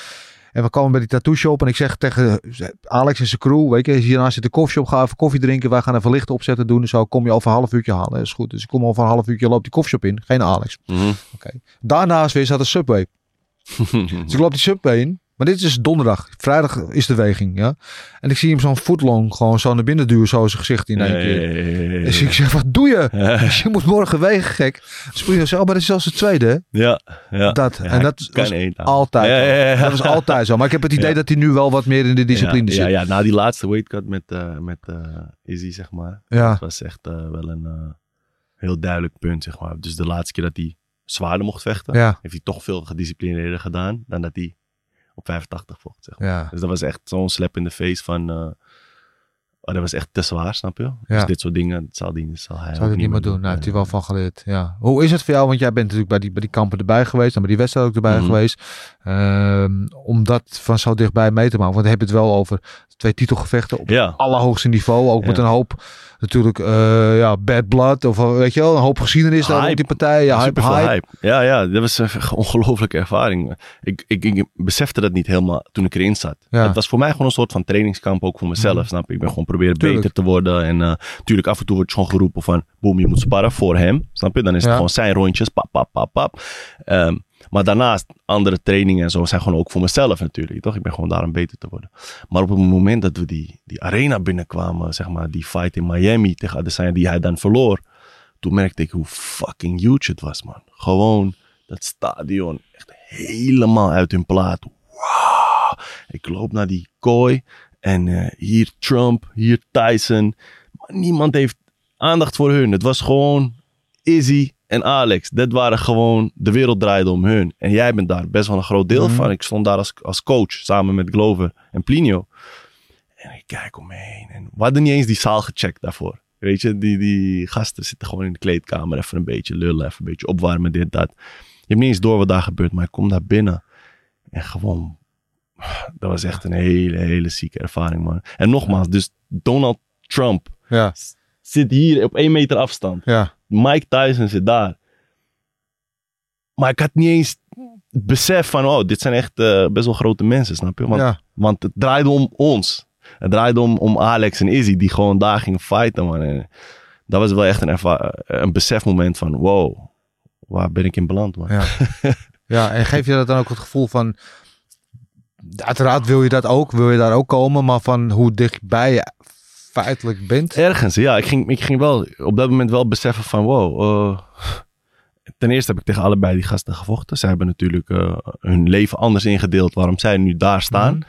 [0.51, 2.39] En we komen bij die tattoo shop en ik zeg tegen
[2.83, 5.81] Alex en zijn crew, weet je, hiernaast zit de koffieshop, ga even koffie drinken, wij
[5.81, 8.11] gaan even lichten opzetten doen en zo, kom je over een half uurtje halen.
[8.11, 8.49] Dat is goed.
[8.49, 10.77] Dus ik kom over een half uurtje, loop die koffieshop in, geen Alex.
[10.85, 11.11] Mhm.
[11.79, 13.05] Daarnaast weer zat een Subway.
[13.91, 15.19] Dus ik loop die Subway in.
[15.37, 16.29] Maar dit is dus donderdag.
[16.37, 17.75] Vrijdag is de weging, ja.
[18.19, 21.01] En ik zie hem zo'n footlong gewoon zo naar binnen duwen, zo zijn gezicht in
[21.01, 22.03] één keer.
[22.03, 23.09] Dus ik zeg, wat doe je?
[23.47, 24.81] Dus je moet morgen wegen, gek.
[25.13, 26.79] Spring zo, oh, maar dat is zelfs de tweede, hè?
[26.79, 27.51] Ja, ja.
[27.51, 27.79] Dat.
[27.83, 28.85] Ja, en dat was eten.
[28.85, 29.81] altijd Ja, ja.
[29.81, 30.57] Dat was altijd zo.
[30.57, 32.81] Maar ik heb het idee dat hij nu wel wat meer in de discipline zit.
[32.81, 34.95] Ja, ja, na die laatste weightcut met, eh met eh,
[35.43, 36.21] Izzy, zeg maar.
[36.27, 36.49] Ja.
[36.49, 37.95] Dat was echt eh, wel een
[38.55, 39.75] heel duidelijk punt, zeg maar.
[39.79, 44.03] Dus de laatste keer dat hij zwaarder mocht vechten, heeft hij toch veel gedisciplineerder gedaan
[44.07, 44.55] dan dat hij
[45.17, 46.27] op 85 vocht, zeg maar.
[46.27, 46.47] Ja.
[46.51, 48.29] Dus dat was echt zo'n slap in de face van...
[48.29, 48.35] eh,
[49.61, 50.83] oh, dat was echt te zwaar, snap je?
[50.83, 50.95] Ja.
[51.07, 53.31] Dus dit soort dingen dat zal, die, zal hij ook ik niet meer doen.
[53.31, 54.41] Nou, Nee, heeft hij wel van geleerd.
[54.45, 54.75] Ja.
[54.79, 55.47] Hoe is het voor jou?
[55.47, 57.35] Want jij bent natuurlijk bij die, bij die kampen erbij geweest.
[57.35, 58.25] En bij die wedstrijd ook erbij Mhm.
[58.25, 58.61] geweest.
[59.03, 61.73] Ehm, om dat van zo dichtbij mee te maken.
[61.73, 62.59] Want dan heb je het wel over
[62.97, 65.09] twee titelgevechten op allerhoogste niveau.
[65.09, 65.83] Ook met een hoop
[66.19, 68.05] natuurlijk eh, ja, bad blood.
[68.05, 69.65] Of eh, weet je wel, een hoop geschiedenis daar Hype.
[69.65, 70.25] rond die partij.
[70.25, 70.87] Ja, hype, hype.
[70.89, 71.07] hype.
[71.21, 73.55] Ja, ja, dat was een ongelofelijke ervaring.
[73.81, 76.35] Ik, ik, ik besefte dat niet helemaal toen ik erin zat.
[76.49, 76.63] Ja.
[76.65, 78.85] Het was voor mij gewoon een soort van trainingskamp ook voor mezelf, Mhm.
[78.87, 79.13] snap je?
[79.13, 80.01] Ik ben gewoon proberen Tuurlijk.
[80.01, 80.63] beter te worden.
[80.63, 83.77] En natuurlijk af en toe wordt je gewoon geroepen van, boem, je moet sparren voor
[83.77, 84.09] hem.
[84.13, 84.43] Snap je?
[84.43, 86.41] Dan is het gewoon zijn rondjes, pap, pap, pap, pap.
[86.85, 87.15] Ehm,
[87.49, 90.61] maar daarnaast, andere trainingen en zo zijn gewoon ook voor mezelf natuurlijk.
[90.61, 90.75] Toch?
[90.75, 91.89] Ik ben gewoon daar om beter te worden.
[92.29, 95.85] Maar op het moment dat we die, die arena binnenkwamen, zeg maar, die fight in
[95.85, 97.79] Miami tegen Adesanya, die hij dan verloor.
[98.39, 100.61] Toen merkte ik hoe fucking huge het was, man.
[100.65, 101.33] Gewoon
[101.67, 104.59] dat stadion echt helemaal uit hun plaat.
[104.89, 105.79] Wow.
[106.07, 107.41] Ik loop naar die kooi
[107.79, 110.35] en eh, hier Trump, hier Tyson.
[110.71, 111.57] Maar niemand heeft
[111.97, 112.71] aandacht voor hun.
[112.71, 113.53] Het was gewoon
[114.03, 115.29] Izzy en Alex.
[115.29, 117.53] Dat waren gewoon, de wereld draaide om hun.
[117.57, 119.15] En jij bent daar best wel een groot deel Mhm.
[119.15, 119.31] van.
[119.31, 122.27] Ik stond daar als, als coach samen met Glover en Plinio.
[123.15, 124.27] En ik kijk om me heen.
[124.29, 126.19] En we hadden niet eens die zaal gecheckt daarvoor.
[126.37, 128.97] Weet je, die, die gasten zitten gewoon in de kleedkamer.
[128.97, 131.13] Even een beetje lullen, even een beetje opwarmen, dit, dat.
[131.15, 133.63] Je hebt niet eens door wat daar gebeurt, maar ik kom daar binnen.
[134.29, 134.97] En gewoon,
[135.97, 138.21] dat was echt een hele, hele zieke ervaring, man.
[138.37, 140.93] En nogmaals, dus Donald Trump Ja,
[141.41, 143.01] zit hier op één meter afstand.
[143.05, 144.77] ja, Mike Tyson zit daar.
[146.53, 147.37] Maar ik had niet eens
[147.89, 150.87] het besef van, oh, dit zijn echt eh, best wel grote mensen, snap je?
[150.87, 151.19] Want, ja.
[151.33, 152.85] want het draaide om ons.
[153.19, 156.21] Het draaide om, om Alex en Izzy, die gewoon daar gingen fighten, man.
[156.21, 156.49] En
[157.05, 157.77] dat was wel echt een,
[158.25, 159.77] een besefmoment van, wow,
[160.39, 161.47] waar ben ik in beland, man?
[161.49, 161.63] Ja.
[162.57, 164.15] ja, en geef je dat dan ook het gevoel van...
[165.55, 169.13] Uiteraard wil je dat ook, wil je daar ook komen, maar van hoe dichtbij je
[169.83, 170.53] feitelijk bent.
[170.53, 171.17] Ergens, ja.
[171.17, 173.81] Ik ging, ik ging wel op dat moment wel beseffen van wow.
[174.11, 174.19] eh,
[175.37, 177.17] ten eerste heb ik tegen allebei die gasten gevochten.
[177.17, 180.99] Zij hebben natuurlijk eh, hun leven anders ingedeeld waarom zij nu daar staan.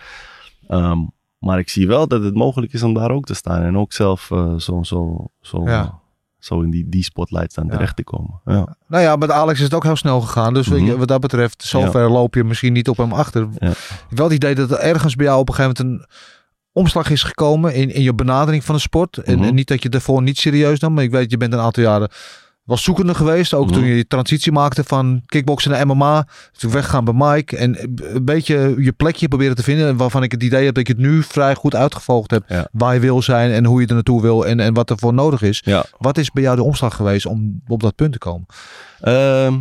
[0.69, 0.99] Ehm,
[1.39, 3.63] maar ik zie wel dat het mogelijk is om daar ook te staan.
[3.63, 5.99] En ook zelf eh, zo, zo, zo, Ja.
[6.39, 7.71] zo in die, die spotlight staan Ja.
[7.73, 8.41] terecht te komen.
[8.45, 8.77] Ja.
[8.89, 10.55] Nou ja, met Alex is het ook heel snel gegaan.
[10.55, 10.97] Dus Mhm.
[10.97, 13.41] wat dat betreft, zover loop je misschien niet op hem achter.
[13.59, 13.69] Ja.
[13.69, 13.77] Ik
[14.09, 16.09] heb wel het idee dat er ergens bij jou op een gegeven moment een
[16.79, 19.17] omslag is gekomen in, in je benadering van de sport.
[19.17, 19.49] En, Mhm.
[19.49, 21.83] en niet dat je daarvoor niet serieus nam, maar ik weet, je bent een aantal
[21.83, 22.09] jaren
[22.65, 23.55] wel zoekende geweest.
[23.55, 23.89] Ook toen Mhm.
[23.89, 26.27] je die transitie maakte van kickboksen naar MMA.
[26.59, 27.57] Toen weggaan bij Mike.
[27.57, 27.77] En
[28.15, 29.97] een beetje je plekje proberen te vinden.
[29.97, 32.45] Waarvan ik het idee heb dat je het nu vrij goed uitgevolgd hebt.
[32.49, 32.69] Ja.
[32.73, 34.47] Waar je wil zijn en hoe je er naartoe wil.
[34.47, 35.63] En, en wat er voor nodig is.
[35.65, 35.85] Ja.
[35.99, 38.47] Wat is bij jou de omslag geweest om op dat punt te komen?
[39.01, 39.59] Ehm,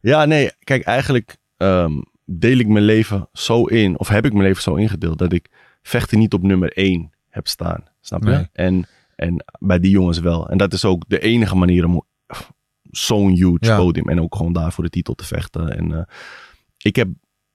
[0.00, 1.92] ja, nee, kijk, eigenlijk ehm,
[2.24, 5.46] deel ik mijn leven zo in, of heb ik mijn leven zo ingedeeld, dat ik
[5.88, 7.84] vechten niet op nummer één heb staan.
[8.00, 8.28] Snap je?
[8.28, 8.48] Nee.
[8.52, 10.48] En, en bij die jongens wel.
[10.48, 12.02] En dat is ook de enige manier om
[12.82, 13.76] zo'n huge Ja.
[13.76, 15.76] podium en ook gewoon daar voor de titel te vechten.
[15.76, 16.02] En eh,
[16.78, 17.08] ik, heb,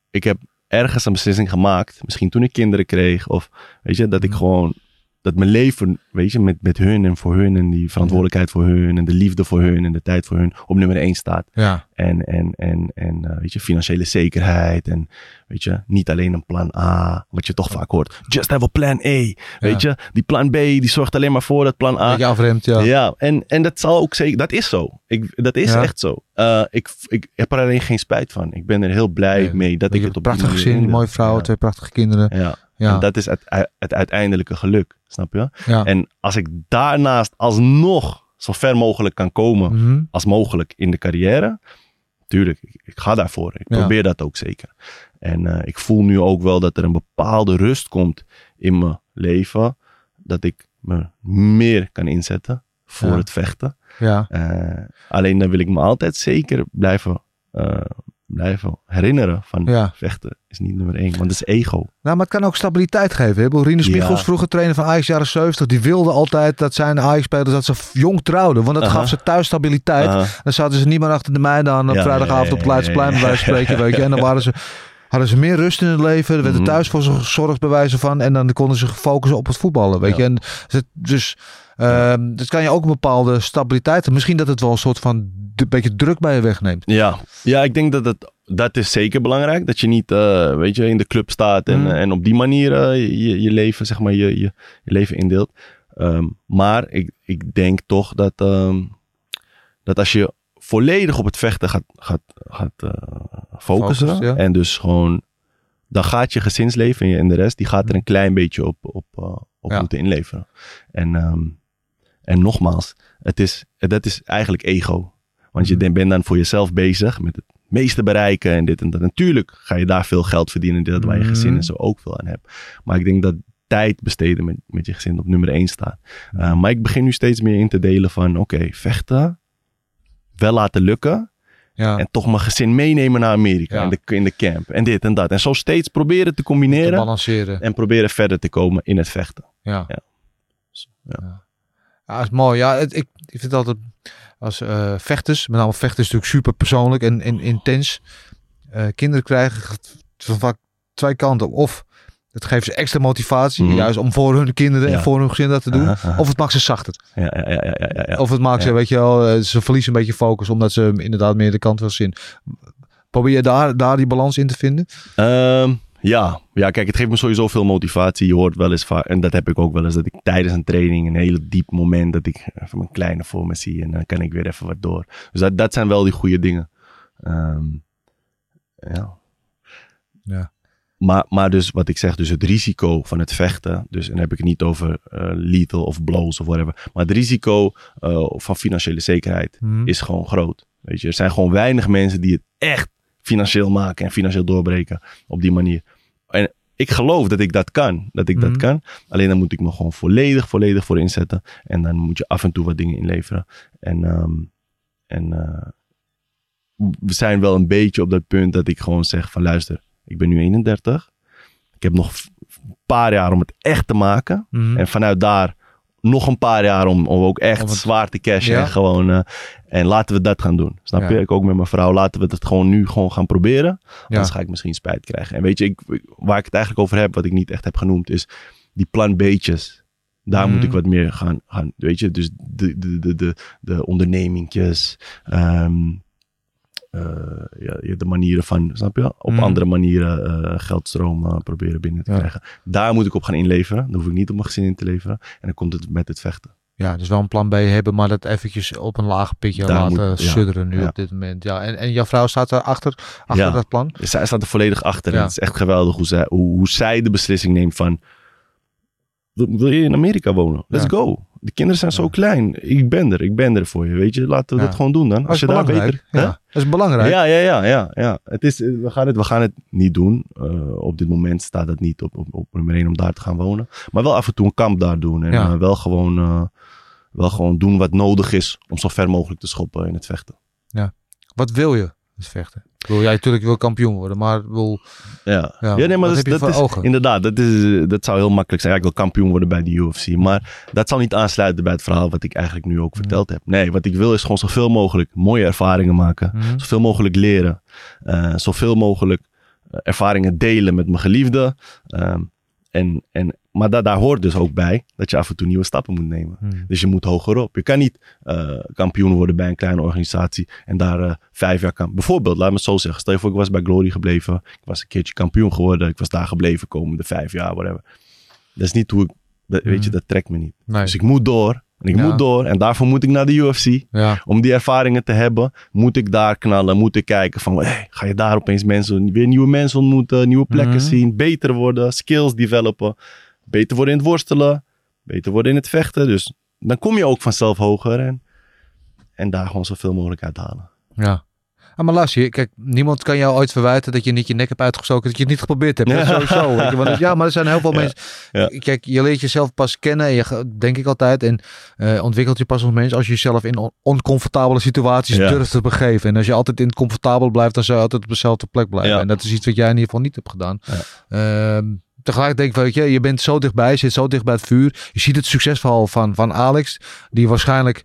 [0.10, 3.50] ik heb ergens een beslissing gemaakt, misschien toen ik kinderen kreeg, of
[3.84, 4.38] weet je, dat ik Mhm.
[4.38, 4.74] gewoon
[5.24, 8.64] dat mijn leven, weet je, met, met hun en voor hun en die verantwoordelijkheid voor
[8.64, 11.46] hun en de liefde voor hun en de tijd voor hun op nummer één staat.
[11.54, 11.86] Ja.
[11.94, 14.88] En, en, en, en eh, weet je, financiële zekerheid.
[14.88, 15.08] En
[15.48, 18.22] weet je, niet alleen een plan A, wat je toch vaak hoort.
[18.28, 19.34] Just have a plan A.
[19.60, 22.18] Weet je, die plan B, die zorgt alleen maar voor dat plan A.
[22.30, 22.80] Afremt, ja.
[22.82, 25.02] Ja, en, en dat zal ook zeker, dat is zo.
[25.08, 25.82] Ik, dat is Ja.
[25.84, 26.16] echt zo.
[26.34, 28.54] Eh, ik, ik heb er alleen geen spijt van.
[28.54, 30.90] Ik ben er heel blij Nee, mee dat ik het op een prachtig gezin, een
[30.90, 31.42] mooie vrouw, Ja.
[31.42, 32.38] twee prachtige kinderen.
[32.40, 32.56] Ja.
[32.76, 32.94] Ja.
[32.94, 35.50] En dat is het, het uiteindelijke geluk, snap je?
[35.66, 35.84] ja.
[35.86, 40.04] En als ik daarnaast alsnog zo ver mogelijk kan komen, Mhm.
[40.12, 41.60] als mogelijk in de carrière.
[42.28, 43.54] Tuurlijk, ik, ik ga daarvoor.
[43.56, 43.78] Ik Ja.
[43.78, 44.74] probeer dat ook zeker.
[45.20, 48.26] En eh, ik voel nu ook wel dat er een bepaalde rust komt
[48.58, 49.78] in mijn leven.
[50.16, 53.16] Dat ik me meer kan inzetten voor Ja.
[53.18, 53.78] het vechten.
[54.00, 54.26] ja.
[54.30, 57.82] Eh, alleen dan wil ik me altijd zeker blijven, eh,
[58.34, 59.92] blijven herinneren van Ja.
[59.96, 61.10] vechten is niet nummer één.
[61.18, 61.76] Want dat is ego.
[61.78, 63.44] Nou, maar het kan ook stabiliteit geven.
[63.44, 63.62] hè?
[63.64, 63.96] Rinus Ja.
[63.96, 67.74] Michels, vroeger trainer van Ajax jaren 70, die wilde altijd dat zijn Ajax-spelers dat ze
[67.94, 68.64] jong trouwden.
[68.64, 70.12] Want dat gaf ze thuis stabiliteit.
[70.44, 72.68] Dan zaten ze niet meer achter de mijnen aan op Ja, vrijdagavond ja, op het
[72.68, 73.78] ja, Leidsplein, bij ja, wijze van ja, spreken.
[73.84, 74.04] ja, Weet je.
[74.04, 74.54] En dan waren ze,
[75.08, 76.36] hadden ze meer rust in het leven.
[76.36, 76.70] Er werd er Mhm.
[76.70, 78.22] thuis voor ze gezorgd bij wijze van.
[78.22, 80.00] En dan konden ze focussen op het voetballen.
[80.00, 80.24] Weet Ja.
[80.24, 80.24] je.
[80.30, 81.38] En het- dus
[81.76, 84.12] ehm dat kan je ook een bepaalde stabiliteit.
[84.12, 85.16] Misschien dat het wel een soort van
[85.56, 86.84] een beetje druk bij je wegneemt.
[86.86, 89.66] Ja, ja ik denk dat het, dat is zeker belangrijk.
[89.66, 91.88] Dat je niet eh, weet je, in de club staat en, Mm.
[91.88, 94.52] en op die manier eh, je, je leven, zeg maar, je, je,
[94.84, 95.52] je leven indeelt.
[95.94, 98.82] Ehm, maar ik, ik denk toch dat, ehm,
[99.84, 102.90] dat als je volledig op het vechten gaat, gaat, gaat eh,
[103.60, 104.22] focussen.
[104.22, 104.36] Ja.
[104.36, 105.22] En dus gewoon,
[105.88, 109.06] dan gaat je gezinsleven en, de rest, die gaat er een klein beetje op, op,
[109.60, 109.80] op Ja.
[109.80, 110.48] moeten inleveren.
[110.92, 111.16] En,
[112.24, 115.14] en nogmaals, het is, dat is eigenlijk ego.
[115.52, 115.94] Want je Mhm.
[115.94, 119.02] bent dan voor jezelf bezig met het meeste bereiken en dit en dat.
[119.02, 121.58] Natuurlijk ga je daar veel geld verdienen, dit waar je gezin Mhm.
[121.58, 122.52] en zo ook veel aan hebt.
[122.84, 123.36] Maar ik denk dat
[123.68, 125.98] tijd besteden met, met je gezin op nummer één staat.
[126.34, 129.40] Uh, maar ik begin nu steeds meer in te delen van, oké, vechten,
[130.36, 131.32] wel laten lukken.
[131.74, 131.98] Ja.
[131.98, 133.84] En toch mijn gezin meenemen naar Amerika Ja.
[133.84, 134.70] in, de, in de camp.
[134.70, 135.32] En dit en dat.
[135.32, 136.98] En zo steeds proberen te te combineren.
[136.98, 137.62] balanceren.
[137.62, 139.46] En proberen verder te komen in het vechten.
[139.62, 139.86] Ja.
[139.88, 141.43] Ja.
[142.14, 142.22] Ja.
[142.22, 142.58] Is mooi.
[142.58, 143.78] Ja, het, ik, ik vind het altijd
[144.40, 148.02] als eh, vechters, met name vechters natuurlijk super persoonlijk en, en intens.
[148.72, 149.78] eh, kinderen krijgen
[150.18, 150.56] van vaak
[150.94, 151.52] twee kanten.
[151.52, 151.84] Of
[152.32, 153.76] het geeft ze extra motivatie, Mhm.
[153.76, 155.88] juist om voor hun kinderen en voor hun gezin dat te doen.
[155.90, 156.20] Aha, aha.
[156.20, 156.94] Of het maakt ze zachter.
[157.16, 158.18] Ja, ja, ja, ja, ja, ja.
[158.18, 160.94] Of het maakt ze, weet je wel, eh, ze verliezen een beetje focus omdat ze
[160.98, 162.14] inderdaad meer de kant wil zien.
[163.10, 164.86] Probeer je daar, daar die balans in te vinden?
[165.16, 165.74] Ehm,
[166.04, 166.42] ja.
[166.54, 168.28] ja, kijk, het geeft me sowieso veel motivatie.
[168.28, 170.54] Je hoort wel eens vaak, en dat heb ik ook wel eens, dat ik tijdens
[170.54, 173.92] een training een hele diep moment, dat ik even mijn kleine voor me zie en
[173.92, 175.06] dan kan ik weer even wat door.
[175.32, 176.70] Dus dat, dat zijn wel die goede dingen.
[177.18, 177.66] Ehm,
[178.76, 179.18] ja.
[180.24, 180.52] Ja.
[180.98, 184.22] Maar, maar dus wat ik zeg, dus het risico van het vechten, dus en dan
[184.22, 188.26] heb ik het niet over eh, lethal of blows of whatever, maar het risico eh,
[188.30, 189.88] van financiële zekerheid Mhm.
[189.88, 190.66] is gewoon groot.
[190.80, 192.90] Weet je, er zijn gewoon weinig mensen die het echt
[193.22, 195.82] financieel maken en financieel doorbreken op die manier.
[196.76, 198.46] Ik geloof dat ik dat kan, dat ik Mhm.
[198.48, 198.82] dat kan.
[199.08, 201.42] Alleen dan moet ik me gewoon volledig, volledig voor inzetten.
[201.64, 203.46] En dan moet je af en toe wat dingen inleveren.
[203.80, 204.32] En, ehm,
[205.06, 205.68] en eh,
[207.00, 210.18] we zijn wel een beetje op dat punt dat ik gewoon zeg van luister, ik
[210.18, 211.10] ben nu 31.
[211.76, 212.14] Ik heb nog
[212.64, 214.48] een paar jaar om het echt te maken.
[214.50, 214.78] Mhm.
[214.78, 215.56] En vanuit daar
[216.12, 218.54] nog een paar jaar om, om ook echt Om het- zwaar te cashen.
[218.54, 218.62] Ja.
[218.62, 219.20] En, gewoon, eh,
[219.68, 220.78] en laten we dat gaan doen.
[220.84, 221.10] Snap Ja.
[221.10, 221.20] je?
[221.20, 221.94] Ik ook met mijn vrouw.
[221.94, 223.80] Laten we het gewoon nu gewoon gaan proberen.
[223.84, 223.96] Ja.
[224.08, 225.36] Anders ga ik misschien spijt krijgen.
[225.38, 225.80] En weet je, ik,
[226.18, 228.28] waar ik het eigenlijk over heb, wat ik niet echt heb genoemd, is
[228.74, 229.84] die plan B'tjes.
[230.24, 230.66] Daar moet Mhm.
[230.66, 235.42] ik wat meer gaan, gaan weet je, dus de, de, de, de, de ondernemingjes, ehm,
[235.42, 235.90] eh,
[237.60, 239.44] ja, ja, de manieren van, snap je, op Mhm.
[239.44, 242.18] andere manieren eh, geldstromen proberen binnen te Ja.
[242.18, 242.42] krijgen.
[242.64, 243.86] Daar moet ik op gaan inleveren.
[243.86, 245.18] Dan hoef ik niet op mijn gezin in te leveren.
[245.20, 246.52] En dan komt het met het vechten.
[246.76, 249.80] Ja, dus wel een plan B hebben, maar dat eventjes op een laag pitje Daar
[249.90, 250.88] laten moet- ja, sudderen nu ja.
[250.88, 251.44] op dit moment.
[251.44, 253.52] Ja, en, en jouw vrouw staat er achter, achter Ja.
[253.52, 253.90] dat plan?
[254.02, 255.14] Zij staat er volledig achter.
[255.14, 258.00] En het is echt geweldig hoe zij, hoe, hoe zij de beslissing neemt van...
[259.34, 260.66] Wil je in Amerika wonen?
[260.68, 261.26] Let's go.
[261.46, 262.10] De kinderen zijn zo Ja.
[262.10, 262.70] klein.
[262.70, 263.22] Ik ben er.
[263.22, 263.94] Ik ben er voor je.
[263.94, 264.68] Weet je, laten we Ja.
[264.68, 265.28] dat gewoon doen dan.
[265.28, 266.04] Als je daar beter...
[266.10, 266.20] Hè?
[266.22, 267.10] ja, dat is belangrijk.
[267.10, 268.20] Ja, ja, ja, ja, ja.
[268.24, 270.26] Het is, we, gaan het, we gaan het niet doen.
[270.34, 273.22] Eh, op dit moment staat het niet op, op, op nummer 1 om daar te
[273.22, 273.68] gaan wonen.
[273.92, 275.24] Maar wel af en toe een kamp daar doen.
[275.24, 275.52] En Ja.
[275.54, 276.44] eh, wel, gewoon, eh,
[277.12, 280.36] wel gewoon doen wat nodig is om zo ver mogelijk te schoppen in het vechten.
[281.36, 281.92] Wat wil je?
[282.16, 282.64] Het vechten.
[282.84, 284.80] Ik Wil jij natuurlijk wil kampioen worden, maar wil
[285.24, 286.84] Ja, Ja, ja, nee, maar dat, is, dat voor is ogen?
[286.84, 288.74] inderdaad, dat, is, dat zou heel makkelijk zijn.
[288.74, 290.08] Ja, ik wil kampioen worden bij de UFC.
[290.16, 293.42] Maar dat zal niet aansluiten bij het verhaal wat ik eigenlijk nu ook verteld heb.
[293.46, 296.32] Nee, wat ik wil is gewoon zoveel mogelijk mooie ervaringen maken.
[296.34, 296.60] Mhm.
[296.60, 297.62] Zoveel mogelijk leren.
[298.04, 299.22] eh, zoveel mogelijk
[299.72, 301.56] eh, ervaringen delen met mijn geliefde.
[301.88, 302.22] Ehm,
[302.74, 305.64] en, en, maar da- daar hoort dus ook bij dat je af en toe nieuwe
[305.64, 306.38] stappen moet nemen.
[306.40, 306.50] Hmm.
[306.68, 307.56] Dus je moet hoger op.
[307.56, 311.74] Je kan niet eh, kampioen worden bij een kleine organisatie en daar eh, vijf jaar
[311.74, 311.94] kan.
[311.94, 313.02] Bijvoorbeeld, laat me het zo zeggen.
[313.02, 314.36] Stel je voor, ik was bij Glory gebleven.
[314.44, 315.88] Ik was een keertje kampioen geworden.
[315.88, 317.82] Ik was daar gebleven komende vijf jaar, whatever.
[318.54, 319.10] Dat is niet hoe ik,
[319.48, 319.92] dat, weet je, Mhm.
[319.92, 320.54] dat trekt me niet.
[320.66, 320.82] Nee.
[320.82, 321.64] Dus ik moet door.
[321.84, 322.08] En ik Ja.
[322.08, 322.46] moet door.
[322.46, 323.84] En daarvoor moet ik naar de UFC.
[323.92, 326.78] Ja, Om die ervaringen te hebben, moet ik daar knallen.
[326.78, 330.46] Moet ik kijken van, hey, ga je daar opeens mensen, weer nieuwe mensen ontmoeten, nieuwe
[330.46, 330.84] plekken Mhm.
[330.86, 332.96] zien, beter worden, skills developen,
[333.44, 334.64] beter worden in het worstelen,
[335.04, 336.08] beter worden in het vechten.
[336.08, 338.22] Dus dan kom je ook vanzelf hoger en,
[339.16, 340.70] en daar gewoon zoveel mogelijk uithalen.
[340.96, 341.24] ja.
[341.76, 344.62] Ah, maar luister, kijk, niemand kan jou ooit verwijten dat je niet je nek hebt
[344.62, 345.90] uitgestoken, dat je het niet geprobeerd hebt.
[345.90, 346.06] Ja.
[346.06, 346.56] sowieso.
[346.56, 347.80] Weet je, want, ja, maar er zijn heel veel Ja.
[347.80, 347.98] mensen.
[348.32, 348.48] Ja.
[348.60, 351.40] Kijk, je leert jezelf pas kennen, en je, denk ik altijd, en
[351.76, 355.62] eh, ontwikkelt je pas als mens als je jezelf in on- oncomfortabele situaties durft te
[355.62, 356.10] begeven.
[356.10, 358.70] En als je altijd in het comfortabel blijft, dan zou je altijd op dezelfde plek
[358.70, 359.00] blijven.
[359.00, 360.60] En dat is iets wat jij in ieder geval niet hebt gedaan.
[361.10, 361.58] Ja.
[361.58, 361.66] Ehm,
[362.04, 364.44] tegelijk denk ik, weet je, je bent zo dichtbij, je zit zo dicht bij het
[364.48, 364.90] vuur.
[364.92, 367.84] Je ziet het succesverhaal van, van Alex, die waarschijnlijk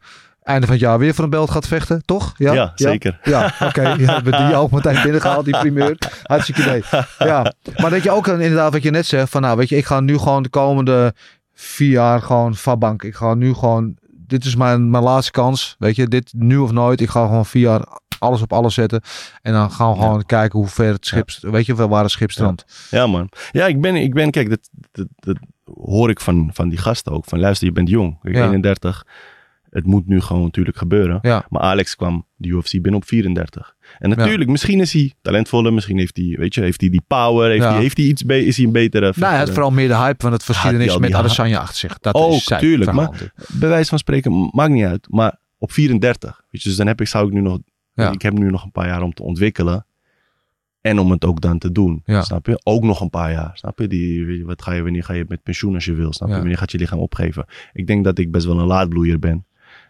[0.48, 2.32] einde van het jaar weer voor een belt gaat vechten, toch?
[2.36, 3.18] Ja, zeker.
[3.22, 3.82] Ja, oké.
[3.82, 5.96] Ja, hebben die ook meteen binnengehaald, die primeur.
[6.22, 6.82] Hartstikke idee.
[7.18, 9.86] Ja, maar dat je ook inderdaad wat je net zegt, van nou weet je, ik
[9.86, 11.14] ga nu gewoon de komende
[11.54, 13.02] vier jaar gewoon van bank.
[13.02, 16.70] Ik ga nu gewoon, dit is mijn, mijn laatste kans, weet je, dit nu of
[16.72, 17.00] nooit.
[17.00, 17.82] Ik ga gewoon vier jaar
[18.18, 19.00] alles op alles zetten.
[19.42, 20.02] En dan gaan we Ja.
[20.04, 22.64] gewoon kijken hoe ver het schip, weet je, waar het schip strandt.
[22.90, 23.28] Ja, man.
[23.50, 25.36] Ja, ik ben, ik ben kijk, dat, dat, dat
[25.74, 27.24] hoor ik van, van die gasten ook.
[27.24, 28.18] Van luister, je bent jong.
[28.22, 28.44] Kijk, Ja.
[28.46, 29.06] 31.
[29.70, 31.18] Het moet nu gewoon natuurlijk gebeuren.
[31.22, 31.46] Ja.
[31.48, 33.74] Maar Alex kwam de UFC binnen op 34.
[33.98, 35.72] En natuurlijk, misschien is hij talentvoller.
[35.72, 37.50] Misschien heeft hij, weet je, heeft hij die power.
[37.50, 37.72] Heeft Ja.
[37.72, 40.22] hij, heeft hij iets is hij een betere Nou, hij had vooral meer de hype
[40.22, 41.18] van het Had verschil hij is al met die?
[41.18, 41.98] Adesanya achter zich.
[41.98, 43.14] Dat Ook, is zijn tuurlijk, verhaal.
[43.48, 45.06] Bij wijze van spreken, maakt niet uit.
[45.10, 46.40] Maar op 34.
[46.50, 47.58] Weet je, dus dan heb ik, zou ik nu nog,
[47.94, 49.86] ik heb nu nog een paar jaar om te ontwikkelen.
[50.80, 52.02] En om het ook dan te doen.
[52.04, 52.22] Ja.
[52.22, 52.60] Snap je?
[52.64, 53.50] Ook nog een paar jaar.
[53.54, 53.86] Snap je?
[53.86, 56.12] Die, wat ga je, wanneer ga je met pensioen als je wil?
[56.12, 56.34] Snap je?
[56.34, 56.40] Ja.
[56.40, 57.44] Wanneer gaat je lichaam opgeven?
[57.72, 59.44] Ik denk dat ik best wel een laadbloeier ben.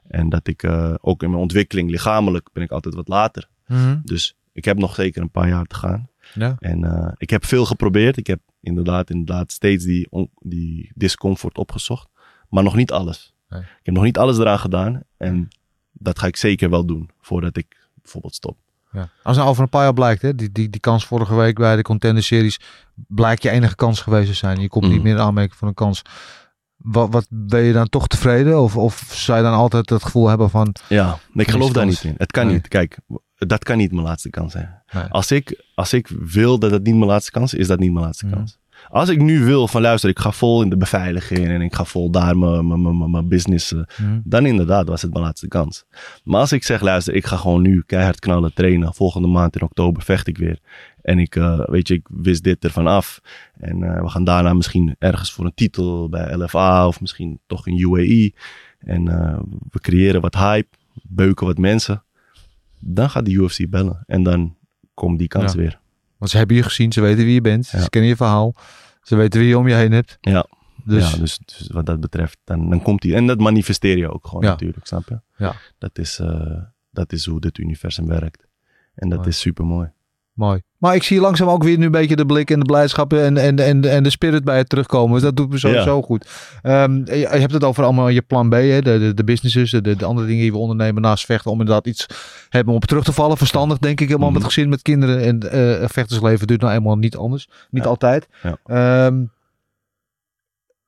[0.09, 3.49] En dat ik eh, ook in mijn ontwikkeling lichamelijk ben ik altijd wat later.
[3.67, 3.99] Mhm.
[4.03, 6.09] Dus ik heb nog zeker een paar jaar te gaan.
[6.35, 6.57] Ja.
[6.59, 8.17] En eh, ik heb veel geprobeerd.
[8.17, 12.09] Ik heb inderdaad, inderdaad steeds die, die discomfort opgezocht.
[12.49, 13.35] Maar nog niet alles.
[13.49, 13.61] Nee.
[13.61, 15.03] Ik heb nog niet alles eraan gedaan.
[15.17, 15.49] En
[15.93, 18.57] dat ga ik zeker wel doen voordat ik bijvoorbeeld stop.
[18.93, 19.09] Ja.
[19.23, 21.77] Als nou over een paar jaar blijkt, hè, die, die, die kans vorige week bij
[21.77, 22.61] de Contender Series,
[22.95, 24.61] blijkt je enige kans geweest te zijn.
[24.61, 25.03] Je komt niet Mhm.
[25.03, 26.03] meer in aanmerking voor een kans.
[26.79, 28.61] Wat, wat ben je dan toch tevreden?
[28.61, 30.75] Of, of zou je dan altijd het gevoel hebben van...
[30.89, 32.15] Ja, ik geloof daar niet in.
[32.19, 32.55] Het kan Nee.
[32.55, 32.69] niet.
[32.69, 32.99] Kijk,
[33.37, 34.83] dat kan niet mijn laatste kans zijn.
[34.93, 35.05] Nee.
[35.05, 37.93] Als, ik, als ik wil dat het niet mijn laatste kans is, is dat niet
[37.93, 38.35] mijn laatste Mhm.
[38.35, 38.59] kans.
[38.91, 41.85] Als ik nu wil van luister, ik ga vol in de beveiliging en ik ga
[41.85, 44.21] vol daar mijn, mijn, mijn, mijn business eh, Mhm.
[44.25, 45.85] dan inderdaad was het mijn laatste kans.
[46.25, 48.95] Maar als ik zeg, luister, ik ga gewoon nu keihard knallen, trainen.
[48.95, 50.59] Volgende maand in oktober vecht ik weer.
[51.03, 53.21] En ik, eh, weet je, ik wist dit ervan af.
[53.59, 57.67] En eh, we gaan daarna misschien ergens voor een titel bij LFA of misschien toch
[57.67, 58.33] in UAE.
[58.79, 59.05] En
[59.71, 60.69] we creëren wat hype,
[61.03, 62.03] beuken wat mensen.
[62.81, 64.57] Dan gaat de UFC bellen en dan
[64.95, 65.59] komt die kans Ja.
[65.59, 65.81] weer.
[66.19, 67.81] Want ze hebben je gezien, ze weten wie je bent, Ja.
[67.81, 68.55] ze kennen je verhaal.
[69.03, 70.19] Ze weten wie je om je heen hebt.
[70.21, 70.47] Ja.
[70.85, 73.15] Dus, ja, dus, dus wat dat betreft, dan, dan komt die.
[73.15, 74.51] En dat manifesteer je ook gewoon Ja.
[74.51, 75.21] natuurlijk, snap je?
[75.37, 75.55] Ja.
[75.79, 78.47] Dat is, eh, dat is hoe dit universum werkt.
[78.95, 79.31] En dat Mooi.
[79.31, 79.89] is super mooi.
[80.39, 80.61] Mooi.
[80.79, 83.37] Maar ik zie langzaam ook weer nu een beetje de blik en de blijdschap en,
[83.37, 85.13] en, en, en de spirit bij het terugkomen.
[85.15, 86.29] Dus dat doet me sowieso goed.
[86.63, 88.83] Ehm, je, je hebt het over allemaal je plan B, hè?
[88.83, 91.51] De, de, de businesses, de, de andere dingen die we ondernemen naast vechten.
[91.51, 92.07] Om inderdaad iets
[92.49, 93.37] hebben om op terug te vallen.
[93.37, 94.39] Verstandig denk ik helemaal Mhm.
[94.39, 95.21] met gezin, met kinderen.
[95.23, 97.49] En eh vechtersleven duurt nou eenmaal niet anders.
[97.71, 97.89] Niet Ja.
[97.89, 98.29] altijd.
[98.43, 98.57] Ja.
[99.07, 99.23] Ehm,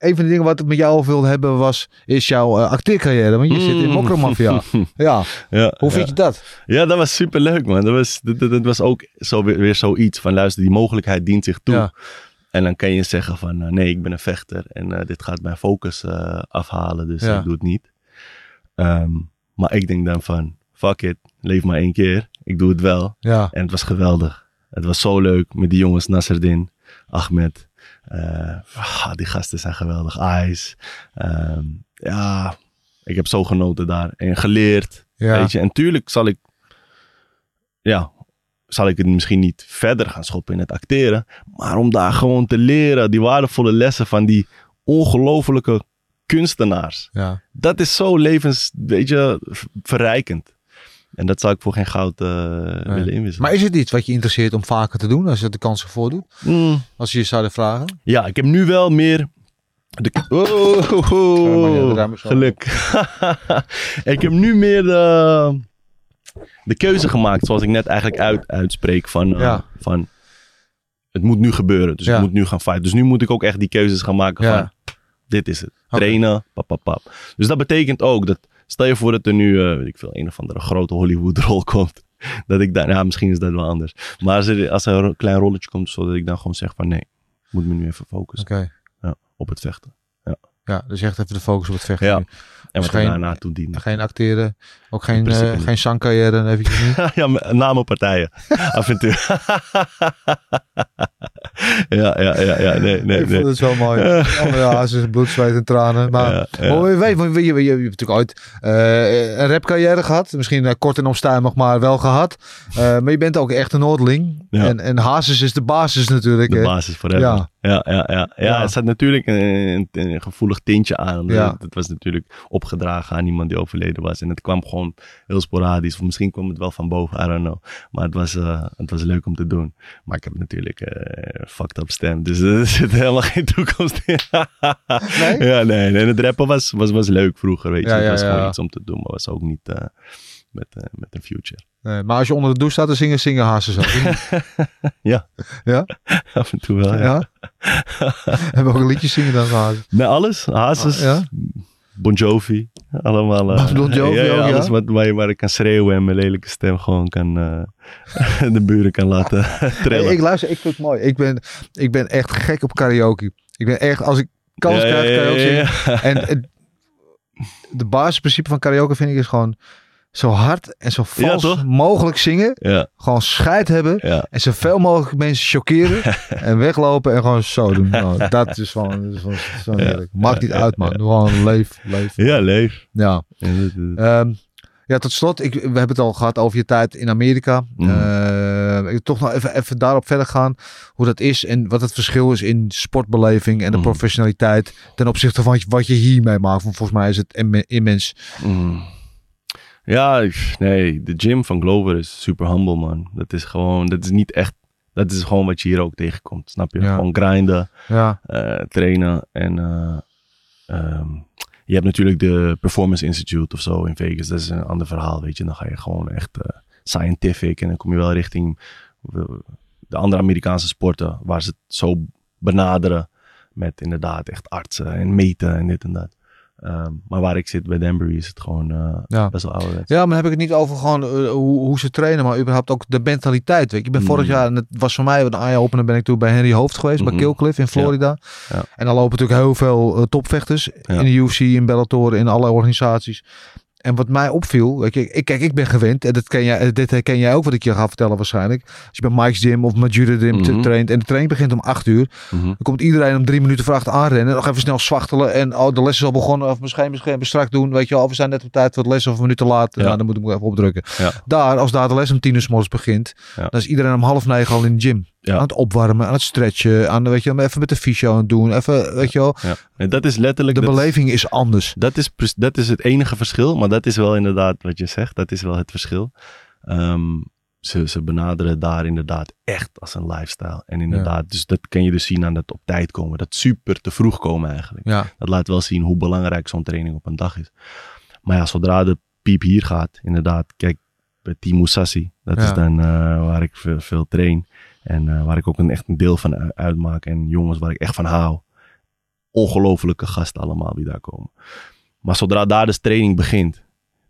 [0.01, 3.37] een van de dingen wat ik met jou wilde hebben was, is jouw eh, acteercarrière.
[3.37, 3.93] Want je zit in Mm.
[3.93, 4.61] Mokromafia.
[4.97, 6.09] ja, Ja, hoe vind ja.
[6.09, 6.45] je dat?
[6.67, 7.81] Ja, dat was super leuk, man.
[7.85, 11.27] Dat was, dat, dat- dat was ook zo weer, weer zoiets van luister, die mogelijkheid
[11.27, 11.75] dient zich toe.
[11.75, 11.93] Ja.
[12.51, 15.23] En dan kan je zeggen van eh, nee, ik ben een vechter en eh, dit
[15.23, 16.05] gaat mijn focus
[16.49, 17.91] afhalen, dus ik doe het niet.
[18.75, 19.11] Ehm,
[19.55, 22.29] maar ik denk dan van fuck it, leef maar één keer.
[22.45, 23.17] Ik doe het wel.
[23.19, 24.49] Ja, En het was geweldig.
[24.71, 26.71] Het was zo leuk met die jongens Nasserdin,
[27.09, 27.69] Ahmed.
[28.05, 30.17] Eh, ah, die gasten zijn geweldig.
[30.49, 30.77] Ice.
[31.15, 32.57] Ehm, ja,
[33.05, 34.13] ik heb zo genoten daar.
[34.17, 35.07] En geleerd.
[35.17, 35.39] ja.
[35.39, 36.37] Weet je, en tuurlijk zal ik,
[37.81, 38.11] ja,
[38.67, 41.27] zal ik het misschien niet verder gaan schoppen in het acteren.
[41.57, 44.47] Maar om daar gewoon te leren, die waardevolle lessen van die
[44.85, 45.83] ongelofelijke
[46.27, 47.09] kunstenaars.
[47.13, 47.43] ja.
[47.53, 49.41] Dat is zo levens, weet je,
[49.83, 50.55] verrijkend.
[51.15, 53.41] En dat zou ik voor geen goud eh, willen inwisselen.
[53.49, 55.83] Maar is het iets wat je interesseert om vaker te doen, als je de kans
[55.83, 56.25] ervoor doet?
[56.41, 57.99] Mm, Als je je zouden vragen?
[58.03, 59.27] ja, ik heb nu wel meer...
[59.91, 62.63] De, oh, ja, geluk.
[64.15, 65.61] ik heb nu meer de,
[66.65, 69.65] de keuze gemaakt, zoals ik net eigenlijk uit, uitspreek, van, eh, Ja.
[69.81, 70.09] van
[71.11, 71.97] het moet nu gebeuren.
[71.97, 72.15] Dus Ja.
[72.17, 72.83] ik moet nu gaan fighten.
[72.83, 74.71] Dus nu moet ik ook echt die keuzes gaan maken van,
[75.29, 75.71] dit is het.
[75.89, 77.13] Trainen, pap, pap, pap.
[77.37, 78.39] Dus dat betekent ook dat,
[78.73, 81.65] stel je voor dat er nu, eh, weet ik veel, een of andere grote Hollywood-rol
[81.75, 82.03] komt.
[82.47, 83.95] Dat ik dan, ja, misschien is dat wel anders.
[84.19, 86.89] Maar als er, als er een klein rolletje komt, zodat ik dan gewoon zeg van,
[86.89, 88.73] nee, ik moet me nu even focussen Oké.
[89.01, 89.95] ja, op het vechten.
[90.65, 92.07] Ja, dus echt even de focus op het vechten.
[92.07, 92.19] Ja.
[92.19, 92.25] nu.
[92.73, 93.77] En wat geen- er daarna toe dient.
[93.79, 94.57] Geen acteren,
[94.91, 95.37] ook geen, niet.
[95.63, 97.15] geen zangcarrière eventjes niet.
[97.15, 98.31] ja, met name partijen.
[98.79, 99.15] Af en toe.
[101.89, 103.47] ja, ja, ja, ja, nee, nee, ik vond nee.
[103.47, 104.01] het zo mooi.
[104.01, 106.11] Oh, ja, ze bloed, zweet en tranen.
[106.11, 106.75] Maar, Ja, ja.
[106.75, 110.33] maar je weet, je, je, hebt natuurlijk ooit eh, een rapcarrière gehad.
[110.33, 112.37] Misschien eh, kort en omstuimig, maar wel gehad.
[112.71, 114.47] Eh, maar je bent ook echt een Noordeling.
[114.51, 114.67] Ja.
[114.67, 116.51] En, en Hazes is de basis natuurlijk.
[116.51, 116.65] De hè?
[116.65, 117.21] basis forever.
[117.21, 117.51] Ja.
[117.63, 118.29] Ja, ja, ja.
[118.37, 118.45] ja.
[118.45, 118.61] Ja.
[118.61, 121.31] het zat natuurlijk een, een, een gevoelig tintje aan.
[121.31, 124.21] Het, was natuurlijk opgedragen aan iemand die overleden was.
[124.21, 124.95] En het kwam gewoon
[125.27, 125.95] heel sporadisch.
[125.95, 127.63] Of misschien kwam het wel van boven, I don't know.
[127.91, 128.33] Maar het was,
[128.77, 129.75] het was leuk om te doen.
[130.05, 130.81] Maar ik heb natuurlijk
[131.49, 132.23] fucked up stem.
[132.23, 134.19] Dus er zit helemaal geen toekomst in.
[135.19, 135.39] Nee?
[135.39, 135.99] Ja, nee.
[135.99, 137.89] En het rappen was, was, was leuk vroeger, weet je.
[137.89, 138.31] Ja, het ja, was ja.
[138.33, 138.97] gewoon iets om te doen.
[138.97, 139.87] Maar was ook niet eh,
[140.51, 141.61] met, eh, met een future.
[141.83, 144.41] Nee, maar als je onder de douche staat te zingen, zingen Hazes ook.
[145.03, 145.29] Ja.
[145.65, 145.87] Ja?
[146.35, 147.03] Af en toe wel, ja.
[147.03, 147.31] Ja?
[148.25, 149.75] Hebben we ook een liedje zingen dan gehad?
[149.89, 150.47] Nee, alles.
[150.47, 151.23] Hazes, Ah, ja?
[152.01, 152.69] Bon Jovi.
[152.91, 153.73] Allemaal.
[153.75, 154.41] Bon Jovi ja?
[154.41, 157.39] Alles wat, waar, je, waar ik kan schreeuwen en mijn lelijke stem gewoon kan...
[157.39, 159.47] eh, de buren kan laten
[159.83, 160.05] trillen.
[160.05, 161.01] Hey, ik luister, ik vind het mooi.
[161.01, 161.41] Ik ben,
[161.73, 163.33] ik ben echt gek op karaoke.
[163.57, 164.29] Ik ben echt, als ik
[164.59, 166.09] kans krijg, karaoke.
[166.09, 166.49] En het,
[167.71, 169.57] de basisprincipe van karaoke vind ik is gewoon
[170.11, 172.51] zo hard en zo vals mogelijk zingen.
[172.61, 173.99] Ja, Gewoon scheid hebben.
[174.03, 174.27] ja.
[174.31, 176.03] En zoveel mogelijk mensen chockeren.
[176.49, 177.89] en weglopen en gewoon zo doen.
[177.89, 180.09] Nou, dat is gewoon, dat is gewoon heerlijk.
[180.13, 180.93] Maakt niet uit man.
[180.93, 182.13] Gewoon leef, leef.
[182.17, 182.87] Ja, leef.
[182.93, 183.23] Ja.
[183.97, 184.33] Ehm,
[184.87, 187.65] ja, tot slot, ik, we hebben het al gehad over je tijd in Amerika.
[187.77, 187.91] Mhm.
[187.91, 190.55] Eh, ik wil toch nog even, even daarop verder gaan.
[190.95, 193.87] Hoe dat is en wat het verschil is in sportbeleving en de Mhm.
[193.87, 194.75] professionaliteit.
[194.95, 196.63] Ten opzichte van wat je- hiermee maakt.
[196.63, 198.15] Want volgens mij is het imme- immens.
[198.45, 198.83] Mm.
[199.85, 200.29] Ja,
[200.59, 203.11] nee, de gym van Glover is super humble, man.
[203.15, 204.55] Dat is gewoon, dat is niet echt,
[204.93, 206.81] dat is gewoon wat je hier ook tegenkomt, snap je?
[206.81, 206.95] Ja.
[206.95, 209.99] Gewoon grinden, Ja, eh, trainen en eh,
[210.67, 211.09] ehm,
[211.65, 214.29] je hebt natuurlijk de Performance Institute of zo in Vegas.
[214.29, 215.45] Dat is een ander verhaal, weet je.
[215.45, 218.59] Dan ga je gewoon echt eh, scientific en dan kom je wel richting
[219.89, 221.95] de andere Amerikaanse sporten waar ze het zo
[222.39, 223.09] benaderen
[223.53, 226.17] met inderdaad echt artsen en meten en dit en dat.
[226.61, 229.29] Ehm, maar waar ik zit bij Danbury is het gewoon eh, Ja.
[229.29, 229.89] best wel ouderwets.
[229.89, 232.25] ja maar dan heb ik het niet over gewoon eh, hoe, hoe ze trainen.
[232.25, 233.73] Maar überhaupt ook de mentaliteit.
[233.73, 233.87] Weet je.
[233.87, 234.31] Ik ben vorig Mm.
[234.31, 237.03] jaar, en het was voor mij een eye-opener, ben ik toen bij Henry Hoofd geweest.
[237.05, 237.23] Bij Mhm.
[237.23, 238.17] Killcliff in Florida.
[238.53, 238.63] Ja.
[238.77, 240.69] En dan lopen natuurlijk heel veel eh, topvechters.
[240.69, 243.25] In de UFC, in Bellator, in alle organisaties.
[243.81, 246.59] En wat mij opviel, weet je, ik, kijk, ik ben gewend, en dat ken jij,
[246.59, 248.63] eh, dit herken jij ook, wat ik je ga vertellen waarschijnlijk.
[248.67, 250.61] Als je bij Mike's Gym of Majura Gym Mhm.
[250.61, 252.45] traint en de training begint om acht uur, Mhm.
[252.45, 255.75] dan komt iedereen om drie minuten voor acht aanrennen, nog even snel zwachtelen en oh,
[255.75, 258.31] de les is al begonnen, of misschien, misschien strak doen, weet je wel, we zijn
[258.31, 259.83] net op tijd voor de les of een minuut te laat, Ja.
[259.83, 260.83] nou, dan moet ik even opdrukken.
[260.99, 261.13] Ja.
[261.25, 263.47] Daar, als daar de les om tien uur 's morgens begint, Ja.
[263.49, 265.07] dan is iedereen om half negen al in de gym.
[265.21, 265.35] Ja.
[265.35, 268.29] Aan het opwarmen, aan het stretchen, aan, weet je, even met de fysio aan het
[268.29, 269.55] doen, even, weet je wel, Ja.
[269.77, 270.57] En dat is letterlijk...
[270.57, 271.75] de is- beleving is anders.
[271.79, 275.17] Dat is, dat is het enige verschil, maar dat is wel inderdaad wat je zegt.
[275.17, 276.13] Dat is wel het verschil.
[276.61, 277.03] Ehm,
[277.61, 280.63] ze, ze benaderen daar inderdaad echt als een lifestyle.
[280.67, 283.19] En inderdaad, dus dat kan je dus zien aan dat op tijd komen.
[283.19, 284.89] Dat super te vroeg komen eigenlijk.
[284.89, 287.51] Ja, Dat laat wel zien hoe belangrijk zo'n training op een dag is.
[288.23, 290.79] Maar ja, zodra de piep hier gaat, inderdaad, kijk,
[291.23, 292.87] bij Musashi, dat is dan eh,
[293.27, 294.47] waar ik veel, veel train.
[294.83, 297.07] En eh, waar ik ook een, echt een deel van uitmaak.
[297.07, 298.39] En jongens waar ik echt van hou.
[299.31, 301.31] ongelofelijke gasten allemaal die daar komen.
[302.01, 303.63] Maar zodra daar de training begint,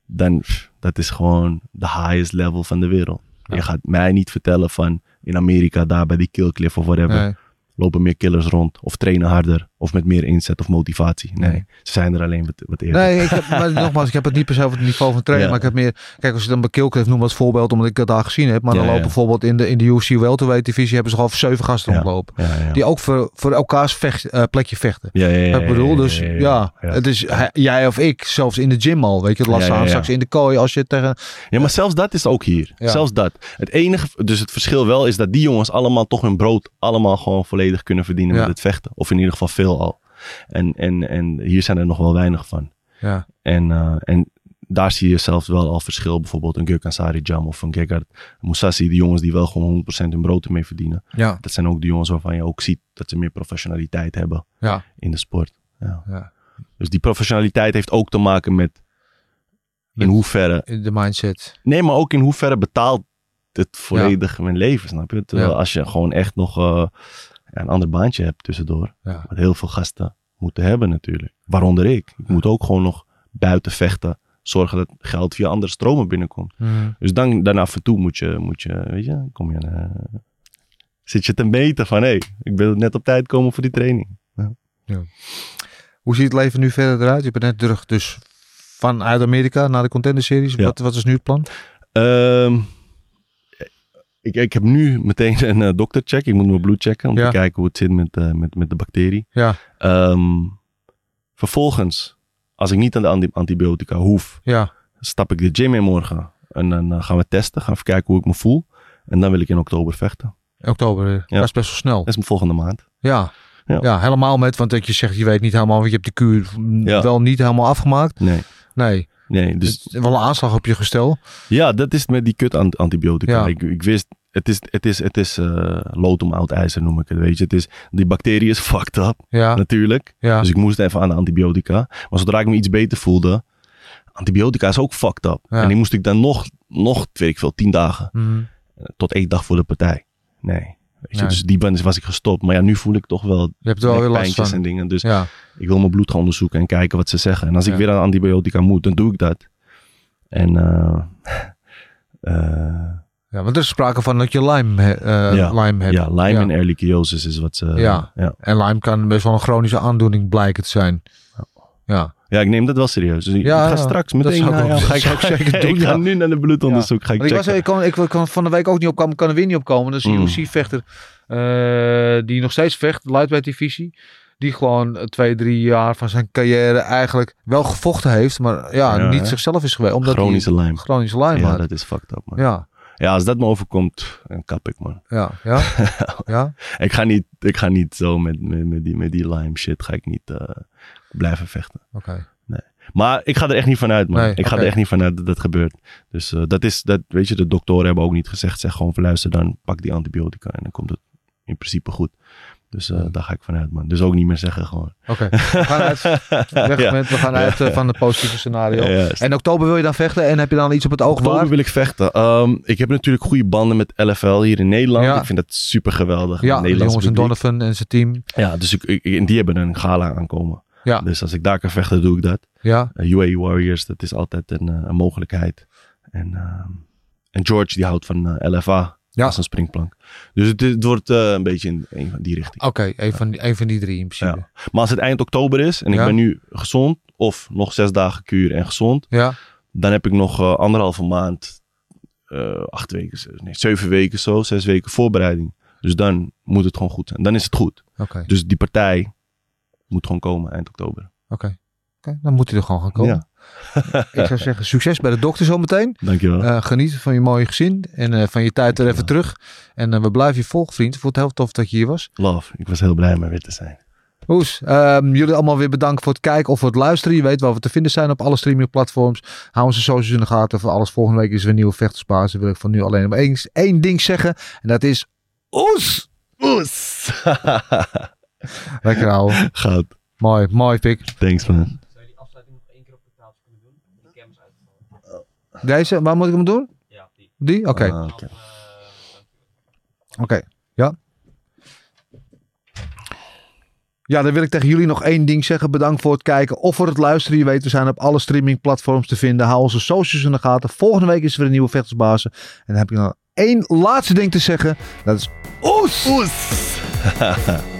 [0.06, 3.20] dan pff, dat is gewoon de highest level van de wereld.
[3.42, 7.34] Je gaat mij niet vertellen van in Amerika daar bij die killcliff of whatever Nee.
[7.74, 11.30] lopen meer killers rond of trainen harder of met meer inzet of motivatie.
[11.34, 11.64] Nee, Nee.
[11.82, 13.00] ze zijn er alleen wat, wat eerder.
[13.00, 15.22] Nee, ik heb, maar nogmaals, ik heb het niet per se over het niveau van
[15.22, 15.48] trainen.
[15.48, 15.54] Ja.
[15.54, 15.94] Maar ik heb meer...
[16.18, 18.62] Kijk, als je dan bij Killcliff noemt als voorbeeld, omdat ik het daar gezien heb.
[18.62, 21.30] Maar dan Ja, lopen bijvoorbeeld in de, in de UFC welterweight divisie hebben ze gewoon
[21.32, 22.34] zeven gasten rondlopen.
[22.72, 25.08] Die ook voor, voor elkaars vecht, eh, plekje vechten.
[25.12, 26.88] ja, ja, ja, ik bedoel, dus ja, ja, ja, ja.
[26.92, 29.22] het is hij- jij of ik, zelfs in de gym al.
[29.22, 29.86] Weet je, het ja, ja.
[29.86, 31.16] straks in de kooi als je tegen...
[31.50, 32.72] Ja, maar zelfs dat is ook hier.
[32.76, 32.88] Ja.
[32.88, 33.32] Zelfs dat.
[33.56, 37.16] Het enige, dus het verschil wel is dat die jongens allemaal toch hun brood allemaal
[37.16, 38.40] gewoon volledig kunnen verdienen Ja.
[38.40, 38.90] met het vechten.
[38.94, 40.00] Of in ieder geval veel al.
[40.46, 42.70] En, en, en hier zijn er nog wel weinig van.
[43.00, 44.30] Ja, En, eh, en
[44.72, 46.20] daar zie je zelfs wel al verschil.
[46.20, 48.04] Bijvoorbeeld een Gökhan Sari Jam of een Gegard
[48.40, 48.88] Moussassi.
[48.88, 51.04] Die jongens die wel gewoon 100% hun brood ermee verdienen.
[51.10, 54.46] ja, Dat zijn ook de jongens waarvan je ook ziet dat ze meer professionaliteit hebben
[54.58, 54.84] ja.
[54.98, 55.52] in de sport.
[55.80, 56.02] Ja.
[56.08, 56.32] Ja.
[56.78, 58.82] Dus die professionaliteit heeft ook te maken met
[59.94, 61.58] in hoeverre De mindset.
[61.62, 63.02] Nee, maar ook in hoeverre betaalt
[63.52, 65.24] het volledig mijn leven, snap je?
[65.24, 66.86] Terwijl als je gewoon echt nog eh,
[67.50, 68.94] een ander baantje hebt tussendoor.
[69.02, 69.24] Ja.
[69.28, 71.32] Wat heel veel gasten moeten hebben natuurlijk.
[71.44, 72.14] Waaronder ik.
[72.18, 74.18] Ik moet ook gewoon nog buiten vechten.
[74.42, 76.54] Zorgen dat geld via andere stromen binnenkomt.
[76.58, 76.90] Mhm.
[76.98, 79.58] Dus dan, dan af en toe moet je, moet je weet je, kom je...
[79.58, 80.18] eh,
[81.02, 83.72] zit je te meten van, hé, hey, ik wil net op tijd komen voor die
[83.72, 84.18] training.
[86.00, 87.24] Hoe ziet het leven nu verder eruit?
[87.24, 88.18] Je bent net terug dus
[88.78, 90.54] vanuit Amerika naar de contender series.
[90.54, 90.64] Ja.
[90.64, 91.46] Wat, wat is nu het plan?
[91.92, 92.58] Ehm,
[94.20, 96.26] ik, ik heb nu meteen een eh, doktercheck.
[96.26, 97.24] Ik moet mijn bloed checken om Ja.
[97.24, 99.26] te kijken hoe het zit met, eh, met, met de bacterie.
[99.30, 100.20] Ja, Ehm,
[101.34, 102.16] vervolgens,
[102.54, 106.30] als ik niet aan de anti- antibiotica hoef, ja, stap ik de gym in morgen.
[106.48, 108.66] En dan eh, gaan we testen, gaan we kijken hoe ik me voel.
[109.06, 110.34] En dan wil ik in oktober vechten.
[110.60, 111.10] oktober.
[111.10, 111.36] Ja.
[111.38, 111.98] Dat is best wel snel.
[111.98, 112.86] Dat is mijn volgende maand.
[112.98, 113.32] Ja.
[113.64, 113.78] Ja.
[113.82, 114.00] Ja.
[114.00, 116.50] helemaal met, want dat je zegt, je weet niet helemaal, want je hebt de kuur
[116.84, 117.02] Ja.
[117.02, 118.20] wel niet helemaal afgemaakt.
[118.20, 118.40] Nee,
[118.74, 119.56] Nee, nee.
[119.56, 121.18] dus het is wel een aanslag op je gestel.
[121.48, 123.32] ja, dat is met die kut ant- antibiotica.
[123.32, 123.46] Ja.
[123.46, 127.00] Ik, ik wist, het is, het is, het is eh lood om oud ijzer noem
[127.00, 127.44] ik het, weet je.
[127.44, 130.14] Het is, die bacterie is fucked up, Ja, natuurlijk.
[130.18, 131.86] ja, Dus ik moest even aan de antibiotica.
[132.10, 133.42] Maar zodra ik me iets beter voelde,
[134.12, 135.38] antibiotica is ook fucked up.
[135.48, 135.62] Ja.
[135.62, 138.08] En die moest ik dan nog, nog, weet ik veel, tien dagen.
[138.12, 138.40] Mhm.
[138.96, 140.04] tot één dag voor de partij.
[140.40, 140.76] Nee.
[141.00, 141.28] Weet je, Nee.
[141.28, 142.42] Dus die ben, was ik gestopt.
[142.42, 144.56] Maar ja, nu voel ik toch wel je hebt wel weer last pijntjes van.
[144.56, 144.88] en dingen.
[144.88, 145.26] Dus Ja,
[145.58, 147.48] ik wil mijn bloed gaan onderzoeken en kijken wat ze zeggen.
[147.48, 149.46] En als ik weer aan antibiotica moet, dan doe ik dat.
[150.28, 151.00] En eh,
[152.20, 152.34] eh,
[153.28, 154.98] ja, want er is sprake van dat je Lyme,
[155.34, 155.62] Ja.
[155.62, 155.94] Lyme hebt.
[155.96, 156.40] ja, Lyme Ja.
[156.40, 157.66] en ehrlichiosis is wat ze...
[157.66, 158.12] Ja.
[158.14, 158.34] ja.
[158.38, 161.02] En Lyme kan best wel een chronische aandoening blijken te zijn.
[161.90, 163.24] Ja, Ja, ik neem dat wel serieus.
[163.24, 163.76] Dus ik Ja, ga ja.
[163.76, 164.42] straks Dat meteen...
[164.46, 167.04] ik ja, ook- ga ik, zou ik zeker ik doen, ga nu naar de bloedonderzoek.
[167.04, 169.28] Ga ik ik, was, ik, kon, ik kon van de week ook niet opkomen, kan
[169.28, 169.94] er weer niet opkomen.
[169.94, 170.22] Is een Mm.
[170.22, 170.82] UFC-vechter
[171.26, 173.98] eh, die nog steeds vecht, lightweight divisie.
[174.38, 179.08] Die gewoon eh, twee, drie jaar van zijn carrière eigenlijk wel gevochten heeft, maar ja,
[179.08, 179.26] niet hè?
[179.26, 179.94] zichzelf is geweest.
[179.94, 180.76] Omdat Chronische Lyme.
[180.76, 182.38] chronische Lyme Ja, dat is fucked up, man.
[182.38, 185.02] Ja, Ja, als dat me overkomt, dan kap ik, man.
[185.08, 185.60] ja, ja.
[186.34, 186.52] ja.
[186.78, 189.82] Ik ga niet, ik ga niet zo met, met, met, die, met die Lyme shit,
[189.82, 190.36] ga ik niet eh,
[191.10, 191.80] blijven vechten.
[191.92, 192.26] Oké.
[192.92, 194.20] Maar ik ga er echt niet vanuit, man.
[194.20, 195.74] Nee, ik ga er echt niet vanuit dat dat gebeurt.
[196.10, 198.92] Dus eh, dat is, dat, weet je, de doktoren hebben ook niet gezegd, zeg gewoon
[198.92, 200.98] verluister dan, pak die antibiotica en dan komt het
[201.44, 202.10] in principe goed.
[202.68, 203.88] Dus eh, daar ga ik vanuit, man.
[203.88, 204.92] Dus ook niet meer zeggen gewoon.
[205.06, 206.02] Oké, we gaan uit,
[206.68, 206.90] weg Ja.
[206.92, 208.84] met, we gaan uit eh, van het positieve scenario.
[208.84, 209.08] Ja.
[209.08, 211.32] En oktober wil je dan vechten en heb je dan iets op het oog Oktober
[211.32, 211.48] waar?
[211.48, 212.10] wil ik vechten.
[212.10, 215.18] Ehm, ik heb natuurlijk goede banden met LFL hier in Nederland.
[215.20, 216.40] Ik vind dat super geweldig.
[216.40, 217.14] Ja, de jongens en.
[217.14, 218.22] Donovan en zijn team.
[218.24, 220.62] Ja, dus ik, ik, en die hebben een gala aankomen.
[220.84, 222.46] Ja, Dus als ik daar kan vechten, doe ik dat.
[222.60, 225.66] ja, Uh, UAE Warriors, dat is altijd een, eh, een mogelijkheid.
[226.10, 226.70] En, ehm,
[227.30, 228.98] en George, die houdt van eh, LFA.
[229.12, 229.24] Ja.
[229.26, 229.94] als een springplank.
[230.34, 232.62] Dus het, het wordt eh, een beetje in, een van die richting.
[232.62, 234.38] oké, een, van die, een van die drie in principe.
[234.38, 234.48] Ja.
[234.72, 238.22] Maar als het eind oktober is en ik ben nu gezond, of nog zes dagen
[238.22, 239.34] kuur en gezond, Ja,
[239.72, 241.60] dan heb ik nog eh, anderhalve maand,
[242.24, 245.54] eh, acht weken, nee, zeven weken zo, zes weken voorbereiding.
[245.80, 247.22] Dus dan moet het gewoon goed zijn.
[247.22, 247.84] Dan is het goed.
[247.96, 248.24] oké.
[248.26, 249.12] Dus die partij
[249.90, 251.10] moet gewoon komen eind oktober.
[251.28, 251.56] Oké.
[252.00, 253.28] Dan moet hij er gewoon gaan komen.
[253.92, 255.96] Ja, Ik zou zeggen, succes bij de dokter zometeen.
[256.00, 256.42] dankjewel.
[256.42, 259.36] Eh geniet van je mooie gezin en eh, van je tijd er even terug.
[259.74, 260.94] En eh, we blijven je volgen, vriend.
[260.94, 262.10] Ik vond het heel tof dat je hier was.
[262.14, 263.78] Love, ik was heel blij om er weer te zijn.
[264.26, 267.16] Oes, ehm, jullie allemaal weer bedankt voor het kijken of voor het luisteren.
[267.16, 269.22] Je weet waar we te vinden zijn op alle streamingplatforms.
[269.50, 270.90] Hou onze socials in de gaten voor alles.
[270.90, 272.40] Volgende week is er een nieuwe vechtersbasis.
[272.40, 274.34] wil ik van nu alleen maar één, één ding zeggen.
[274.60, 275.06] En dat is
[275.50, 276.10] Oes!
[276.38, 277.10] Oes!
[278.82, 279.48] Lekker ouwe.
[279.52, 279.84] Goud.
[280.16, 281.04] mooi, mooi pik.
[281.04, 281.78] Thanks man.
[285.62, 286.68] Deze, waar moet ik hem doen?
[287.36, 287.66] Die?
[287.66, 287.92] Oké.
[287.92, 288.28] Ah, oké.
[290.20, 290.40] Oké,
[290.74, 290.94] ja.
[294.02, 295.70] Ja, dan wil ik tegen jullie nog één ding zeggen.
[295.70, 297.38] Bedankt voor het kijken of voor het luisteren.
[297.38, 299.46] Je weet, we zijn op alle streamingplatforms te vinden.
[299.46, 300.68] Hou onze socials in de gaten.
[300.68, 302.30] Volgende week is er weer een nieuwe vechtersbazen.
[302.32, 304.76] En dan heb ik nog één laatste ding te zeggen.
[305.04, 305.28] Dat is
[305.62, 306.06] oes!
[306.06, 306.78] Oes.